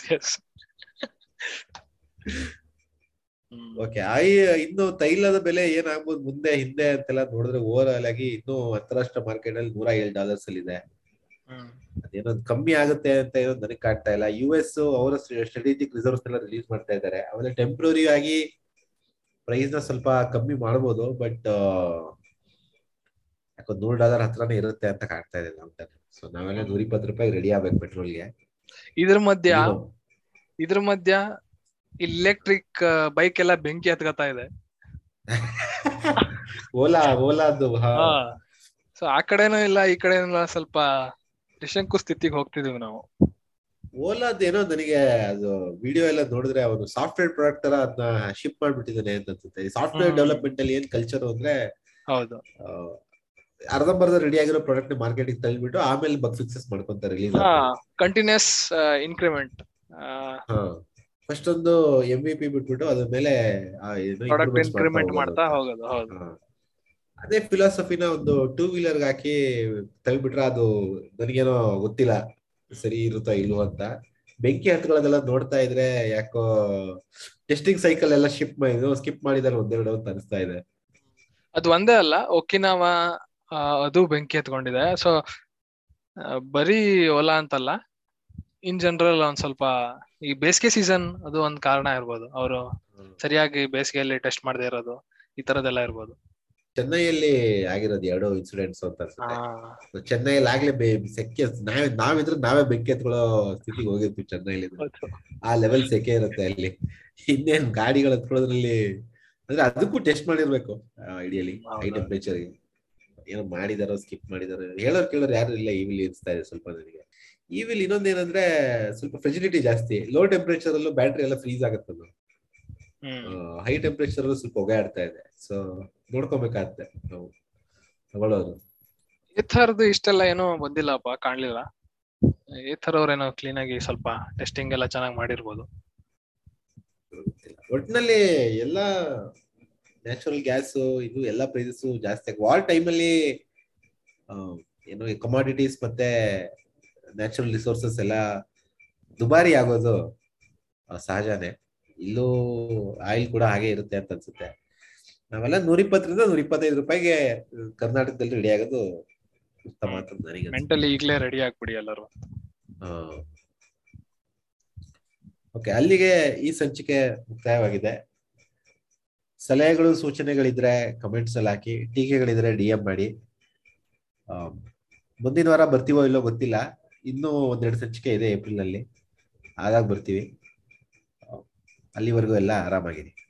ಓಕೆ 3.84 4.00
ಐ 4.22 4.26
ಇನ್ನು 4.64 4.84
ತೈಲದ 5.00 5.38
ಬೆಲೆ 5.46 5.62
ಏನಾಗ್ಬೋದು 5.78 6.20
ಮುಂದೆ 6.28 6.50
ಹಿಂದೆ 6.60 6.86
ಅಂತೆಲ್ಲ 6.96 7.22
ನೋಡಿದ್ರೆ 7.32 7.60
ಓವರ್ 7.70 7.88
ಆಲ್ 7.94 8.06
ಆಗಿ 8.10 8.26
ಇನ್ನು 8.36 8.56
ಅಂತಾರಾಷ್ಟ್ರೀಯ 8.78 9.22
ಮಾರ್ಕೆಟ್ 9.28 9.56
ಅಲ್ಲಿ 9.60 9.72
ನೂರ 9.78 9.88
ಏಳು 10.00 10.12
ಡಾಲರ್ಸ್ 10.18 10.46
ಅಲ್ಲಿ 10.50 10.60
ಇದೆ. 10.64 10.76
ಅದೇನೋ 12.04 12.32
ಕಮ್ಮಿ 12.50 12.72
ಆಗುತ್ತೆ 12.82 13.10
ಅಂತ 13.22 13.34
ಏನೋ 13.42 13.52
ನನಗೆ 13.64 13.80
ಕಾಣ್ತಾ 13.86 14.10
ಇಲ್ಲ. 14.16 14.26
ಯು 14.40 14.48
ಎಸ್ 14.60 14.76
ಅವರ 15.00 15.16
ಸ್ಟ್ರಾಟಜಿಕ್ 15.24 15.94
ರಿಸರ್ವ್ಸ್ 15.98 16.24
ಎಲ್ಲ 16.28 16.38
ರಿಲೀಸ್ 16.46 16.66
ಮಾಡ್ತಾ 16.72 16.92
ಇದ್ದಾರೆ. 16.98 17.20
ಆಮೇಲೆ 17.30 17.50
ಟೆಂಪ್ರರಿ 17.60 18.04
ಆಗಿ 18.16 18.36
ಪ್ರೈಸ್ನ 19.48 19.78
ಸ್ವಲ್ಪ 19.86 20.08
ಕಮ್ಮಿ 20.34 20.56
ಮಾಡ್ಬೋದು 20.64 21.06
ಬಟ್ 21.22 21.46
ಯಾಕೋ 23.58 23.72
ನೂರು 23.80 23.96
ಡಾಲರ್ 24.02 24.24
ಹತ್ರನೇ 24.26 24.56
ಇರುತ್ತೆ 24.60 24.86
ಅಂತ 24.92 25.04
ಕಾಣ್ತಾ 25.12 25.38
ಇದೆ 25.42 25.50
ಲಾಂಗ್ 25.56 25.84
ಸೊ 26.14 26.24
ನಾವೆಲ್ಲ 26.34 26.62
ನೂರ 26.68 26.80
ಇಪ್ಪತ್ತು 26.80 27.08
ರೂಪಾಯಿ 27.10 27.30
ರೆಡಿ 27.36 27.50
ಆಗ್ಬೇಕು 27.56 27.78
ಪೆಟ್ರೋಲ್ಗೆ 27.84 28.24
ಇದ್ರ 28.96 29.18
ಮಧ್ಯ 29.28 29.52
ಇದ್ರ 30.58 30.80
ಮಧ್ಯ 30.88 31.14
ಇಲೆಕ್ಟ್ರಿಕ್ 32.00 32.80
ಬೈಕ್ 33.16 33.38
ಎಲ್ಲ 33.40 33.54
ಬೆಂಕಿ 33.64 33.90
ಹತ್ಕತಾ 33.92 34.26
ಇದೆ. 34.32 34.46
ಓಲಾ 36.74 37.02
ಓಲಾದು 37.24 37.66
ಸೊ 38.98 39.04
ಆ 39.08 39.18
ಕಡೆನೂ 39.30 39.58
ಇಲ್ಲ 39.66 39.78
ಈ 39.92 39.96
ಕಡೆನೂ 40.02 40.26
ಇಲ್ಲ 40.28 40.40
ಸ್ವಲ್ಪ 40.54 40.78
ನಿಶಂಕು 41.62 41.96
ಸ್ಥಿತಿಗೆ 42.02 42.34
ಹೋಗ್ತಿದೀವಿ 42.38 42.78
ನಾವು. 42.78 43.00
ಓಲಾದ್ 43.94 44.42
ಏನೋ 44.42 44.62
ನನಗೆ 44.62 44.98
ಅದು 45.22 45.48
ವಿಡಿಯೋ 45.82 46.04
ಎಲ್ಲ 46.06 46.28
ನೋಡಿದ್ರೆ 46.30 46.62
ಅವನು 46.62 46.86
ಸಾಫ್ಟ್ವೇರ್ 46.86 47.32
ಪ್ರಾಡಕ್ಟ್ 47.34 47.62
ತರ 47.62 47.74
ಅದನ್ನ 47.74 48.04
ಶಿಪ್ 48.32 48.62
ಮಾಡ್ಬಿಟ್ಟಿದ್ದಾನೆ 48.62 49.14
ಅಂತ 49.14 49.30
ಅನ್ಸುತ್ತೆ. 49.30 49.68
ಸಾಫ್ಟ್ವೇರ್. 49.68 50.16
ಡೆವಲಪ್ಮೆಂಟ್ 50.16 50.60
ಅಲ್ಲಿ 50.60 50.74
ಏನ್ 50.74 50.88
ಕಲ್ಚರ್ 50.88 51.24
ಅಂದ್ರೆ 51.24 51.54
ಹೌದು. 52.08 52.36
ಅರ್ಧಂಬರ್ಧ 53.72 54.14
ರೆಡಿ 54.14 54.38
ಆಗಿರೋ 54.40 54.60
ಪ್ರಾಡಕ್ಟ್ 54.60 54.94
ಮಾರ್ಕೆಟಿಂಗ್ 54.94 55.42
ತಳ್ಳಿಬಿಟ್ಟು 55.42 55.78
ಆಮೇಲೆ 55.80 56.16
ಬಗ್ 56.16 56.36
ಫಿಕ್ಸಸ್ 56.36 56.70
ಮಾಡ್ಕೊಂತಾರೆ 56.70 57.14
ರಿಲೀಸ್ 57.14 57.36
ಕಂಟಿನ್ಯೂಸ್ 57.98 58.50
ಇನ್ಕ್ರಿಮೆಂಟ್ 59.02 59.62
ಫಸ್ಟ್ 61.28 61.48
ಒಂದು 61.48 61.74
ಎಂ 62.04 62.20
ವಿ 62.22 62.34
ಪಿ 62.34 62.48
ಬಿಟ್ಬಿಟ್ಟು 62.48 62.88
ಅದ್ರ 62.88 63.04
ಮೇಲೆ 63.10 63.32
ಇನ್ಕ್ರಿಮೆಂಟ್ 64.06 65.12
ಮಾಡ್ತಾ. 65.12 65.48
ಹೋಗೋದು. 65.48 65.84
ಹೌದು. 65.86 66.16
ಅದೇ 67.18 67.40
ಫಿಲಾಸಫಿನ 67.40 68.02
ಒಂದು 68.02 68.56
ಟೂ 68.56 68.64
ವೀಲರ್ 68.66 69.02
ಹಾಕಿ 69.02 69.34
ತಳ್ಬಿಟ್ರೆ 70.04 70.44
ಅದು 70.44 70.94
ನನಗೇನೋ 71.20 71.54
ಗೊತ್ತಿಲ್ಲ. 71.80 72.14
ಸರಿ 72.82 72.98
ಇರುತ್ತಾ 73.04 73.32
ಇಲ್ವೋ 73.32 73.60
ಅಂತ. 73.60 73.82
ಬೆಂಕಿ 74.40 74.68
ಹತ್ಕೊಳ್ಳೋದೆಲ್ಲ 74.70 75.18
ನೋಡ್ತಾ 75.24 75.58
ಇದ್ರೆ 75.58 75.86
ಯಾಕೋ 76.08 76.42
ಟೆಸ್ಟಿಂಗ್ 77.48 77.80
ಸೈಕಲ್ 77.80 78.12
ಎಲ್ಲ 78.12 78.28
ಶಿಪ್ 78.36 78.56
ಮಾಡಿದ್ರು 78.60 78.90
ಸ್ಕಿಪ್ 78.94 79.24
ಮಾಡಿದಾರೆ 79.24 79.56
ಒಂದೆರಡು 79.56 79.90
ಅಂತ 79.96 80.08
ಅನಿಸ್ತಾ 80.08 80.36
ಇದೆ. 80.36 80.58
ಅದು 81.54 81.70
ಒಂದೇ 81.70 81.94
ಅಲ್ಲ 81.94 82.14
ಒಕಿನಾವ 82.30 82.82
ಅದು 83.84 84.00
ಬೆಂಕಿ 84.06 84.38
ಹತ್ಕೊಂಡಿದೆ. 84.38 84.84
ಸೊ 84.96 85.10
ಬರೀ 86.52 87.08
ಓಲಾ 87.08 87.34
ಅಂತಲ್ಲ 87.38 87.70
ಇನ್ 88.64 88.80
ಜನರಲ್ 88.80 89.22
ಒಂದ್ 89.28 89.38
ಸ್ವಲ್ಪ 89.38 89.64
ಈ 90.22 90.32
ಬೇಸಿಗೆ 90.34 90.70
ಸೀಸನ್ 90.70 91.06
ಅದು 91.26 91.38
ಒಂದ್ 91.42 91.60
ಕಾರಣ 91.60 91.86
ಇರ್ಬೋದು. 91.98 92.26
ಅವರು 92.38 92.60
ಸರಿಯಾಗಿ 93.22 93.62
ಬೇಸಿಗೆಯಲ್ಲಿ 93.66 94.18
ಟೆಸ್ಟ್ 94.18 94.44
ಮಾಡದೇ 94.44 94.66
ಇರೋದು 94.66 94.94
ಈ 95.38 95.42
ತರದೆಲ್ಲ 95.42 95.80
ಇರ್ಬೋದು. 95.80 96.12
ಚೆನ್ನೈಯಲ್ಲಿ 96.76 97.30
ಆಗಿರೋದು 97.72 98.06
ಎರಡು 98.12 98.28
ಇನ್ಸಿಡೆಂಟ್ಸ್ 98.40 98.82
ಅಂತ 98.88 99.02
ಅನ್ಸುತ್ತೆ. 99.04 100.00
ಚೆನ್ನೈಯಲ್ಲಿ 100.10 100.50
ಆಗ್ಲೇ 100.52 100.72
ಸೆಕೆ 101.16 101.44
ನಾವೇ 101.68 101.86
ನಾವಿದ್ರೆ 102.02 102.36
ನಾವೇ 102.46 102.62
ಬೆಂಕಿ 102.70 102.92
ಎತ್ಕೊಳ್ಳೋ 102.94 103.20
ಸ್ಥಿತಿಗೆ 103.58 103.88
ಹೋಗಿರ್ತೀವಿ 103.92 104.26
ಚೆನ್ನೈಲಿ. 104.32 104.68
ಆ 105.48 105.56
ಲೆವೆಲ್ 105.64 105.84
ಸೆಕೆ 105.92 106.14
ಇರುತ್ತೆ 106.20 106.44
ಅಲ್ಲಿ. 106.50 106.70
ಇನ್ನೇನ್ 107.34 107.66
ಗಾಡಿಗಳು 107.80 108.14
ಹತ್ಕೊಳ್ಳೋದ್ರಲ್ಲಿ 108.16 108.76
ಅಂದ್ರೆ 109.48 109.62
ಅದಕ್ಕೂ 109.68 109.98
ಟೆಸ್ಟ್ 110.08 110.26
ಮಾಡಿರ್ಬೇಕು 110.30 110.74
ಐಡಿಯಲಿ 111.26 111.54
ಹೈ. 111.82 111.90
ಟೆಂಪರೇಚರ್ 111.98 112.38
ಏನೋ 113.32 113.42
ಮಾಡಿದಾರೋ 113.56 113.94
ಸ್ಕಿಪ್ 114.04 114.26
ಮಾಡಿದಾರೋ 114.32 114.64
ಹೇಳೋರ್ 114.84 115.06
ಕೇಳೋರು 115.12 115.34
ಯಾರು 115.38 115.52
ಇಲ್ಲ 115.58 115.70
ಈವಿಲ್ 115.80 116.00
ಅನ್ಸ್ತಾ 116.06 116.30
ಇದೆ 116.34 116.44
ಸ್ವಲ್ಪ 116.50 116.66
ನನಗೆ 116.76 117.02
ಈವಿಲ್ 117.58 117.80
ಇನ್ನೊಂದೇನಂದ್ರೆ 117.84 118.42
ಸ್ವಲ್ಪ 118.98 119.16
ಫೆಸಿಲಿಟಿ 119.24 119.58
ಜಾಸ್ತಿ. 119.68 119.96
ಲೋ 120.14 120.20
ಟೆಂಪರೇಚರ್ 120.34 120.74
ಅಲ್ಲೂ 120.78 120.90
ಬ್ಯಾಟ್ರಿ 120.98 121.22
ಎಲ್ಲ 121.26 121.36
ಫ್ರೀಸ್ 121.44 121.62
ಆಗುತ್ತೆ 121.68 122.08
ಹೈ 123.66 123.74
ಟೆಂಪರೇಚರ್ 123.84 124.24
ಅಲ್ಲೂ 124.24 124.36
ಸ್ವಲ್ಪ 124.40 124.56
ಹೊಗೆ 124.62 124.74
ಆಡ್ತಾ 124.80 125.02
ಇದೆ. 125.08 125.22
ಸೊ 125.46 125.54
ನೋಡ್ಕೊಬೇಕಾಗತ್ತೆ 126.14 126.84
ನಾವು 127.10 127.26
ತಗೊಳ್ಳೋದು. 128.14 128.52
ಈ 129.36 129.42
ತರದ್ದು 129.52 129.84
ಇಷ್ಟೆಲ್ಲ 129.92 130.22
ಏನೋ 130.32 130.46
ಬಂದಿಲ್ಲಪ್ಪ 130.64 131.10
ಕಾಣ್ಲಿಲ್ಲ. 131.26 131.60
ಈ 132.70 132.74
ತರ 132.84 132.94
ಅವ್ರೇನೋ 133.02 133.26
ಕ್ಲೀನ್ 133.38 133.58
ಆಗಿ 133.62 133.76
ಸ್ವಲ್ಪ 133.86 134.08
ಟೆಸ್ಟಿಂಗ್ 134.38 134.74
ಎಲ್ಲ 134.76 134.86
ಚೆನ್ನಾಗಿ 134.94 135.16
ಮಾಡಿರ್ಬೋದು. 135.20 135.64
ಒಟ್ಟಿನಲ್ಲಿ 137.12 137.72
ಒಟ್ನಲ್ಲಿ 137.74 138.20
ಎಲ್ಲ 138.64 138.78
ನ್ಯಾಚುರಲ್ 140.04 140.42
ಗ್ಯಾಸ್ 140.48 140.74
ಇದು 141.08 141.20
ಎಲ್ಲ 141.32 141.42
ಪ್ರೈಸಸ್ 141.52 141.82
ಜಾಸ್ತಿ 142.06 142.30
ಆಗಿ 142.32 142.44
ಆಲ್ 142.50 142.64
ಟೈಮಲ್ಲಿ 142.70 143.12
ಏನು 144.92 145.04
ಕಮಾಡಿಟೀಸ್ 145.24 145.76
ಮತ್ತೆ 145.84 146.08
ನ್ಯಾಚುರಲ್ 147.20 147.52
ರಿಸೋರ್ಸಸ್ 147.56 147.98
ಎಲ್ಲ 148.04 148.16
ದುಬಾರಿ 149.20 149.52
ಆಗೋದು 149.60 149.94
ಸಹಜನೇ. 151.06 151.50
ಇಲ್ಲೂ 151.98 152.26
ಆಯಿಲ್ 153.10 153.28
ಕೂಡ 153.34 153.44
ಹಾಗೆ 153.52 153.68
ಇರುತ್ತೆ 153.74 153.96
ಅಂತ 154.00 154.12
ಅನ್ಸುತ್ತೆ. 154.16 154.48
ನಾವೆಲ್ಲ 155.32 155.58
ನೂರ 155.64 155.80
ಇಪ್ಪತ್ತರಿಂದ 155.80 156.20
ನೂರ 156.26 156.38
ಇಪ್ಪತ್ತೈದು 156.38 156.76
ರೂಪಾಯಿಗೆ 156.76 157.44
ಕರ್ನಾಟಕದಲ್ಲಿ 157.76 158.34
ರೆಡಿ 158.34 158.50
ಆಗೋದು 158.50 159.00
ಉತ್ತಮ 159.66 159.88
ಅಂತ 159.88 160.08
ನನಗೆ. 160.26 160.48
ಮೆಂಟಲಿ 160.48 160.94
ಈಗಲೇ 160.94 161.18
ರೆಡಿ 161.18 161.40
ಆಗ್ಬಿಡಿ 161.40 161.72
ಎಲ್ಲರೂ. 161.72 162.04
ಓಕೆ 165.56 165.70
ಅಲ್ಲಿಗೆ 165.70 166.28
ಈ 166.28 166.50
ಸಂಚಿಕೆ 166.52 167.10
ಮುಕ್ತಾಯವಾಗಿದೆ. 167.28 168.10
ಸಲಹೆಗಳು 169.38 169.94
ಸೂಚನೆಗಳಿದ್ರೆ 169.94 171.00
ಕಮೆಂಟ್ಸ್ 171.00 171.36
ಅಲ್ಲಿ 171.36 171.50
ಹಾಕಿ 171.50 171.84
ಟೀಕೆಗಳಿದ್ರೆ 171.84 172.56
ಡಿ 172.56 172.68
ಎಂ 172.68 172.84
ಮಾಡಿ. 172.84 173.16
ಆ, 174.30 174.34
ಮುಂದಿನ 175.20 175.48
ವಾರ 175.48 175.64
ಬರ್ತೀವೋ 175.64 176.04
ಇಲ್ಲೋ 176.04 176.20
ಗೊತ್ತಿಲ್ಲ. 176.20 176.84
ಇನ್ನೂ 177.04 177.28
ಒಂದೆರಡು 177.28 177.76
ಸಂಚಿಕೆ 177.76 178.14
ಇದೆ 178.14 178.30
ಏಪ್ರಿಲ್ನಲ್ಲಿ. 178.30 178.88
ಆದಾಗ 179.58 179.84
ಬರ್ತೀವಿ. 179.84 180.40
ಅಲ್ಲಿವರೆಗೂ 181.96 182.36
ಎಲ್ಲ 182.36 182.50
ಆರಾಮಾಗಿರಿ. 182.50 183.21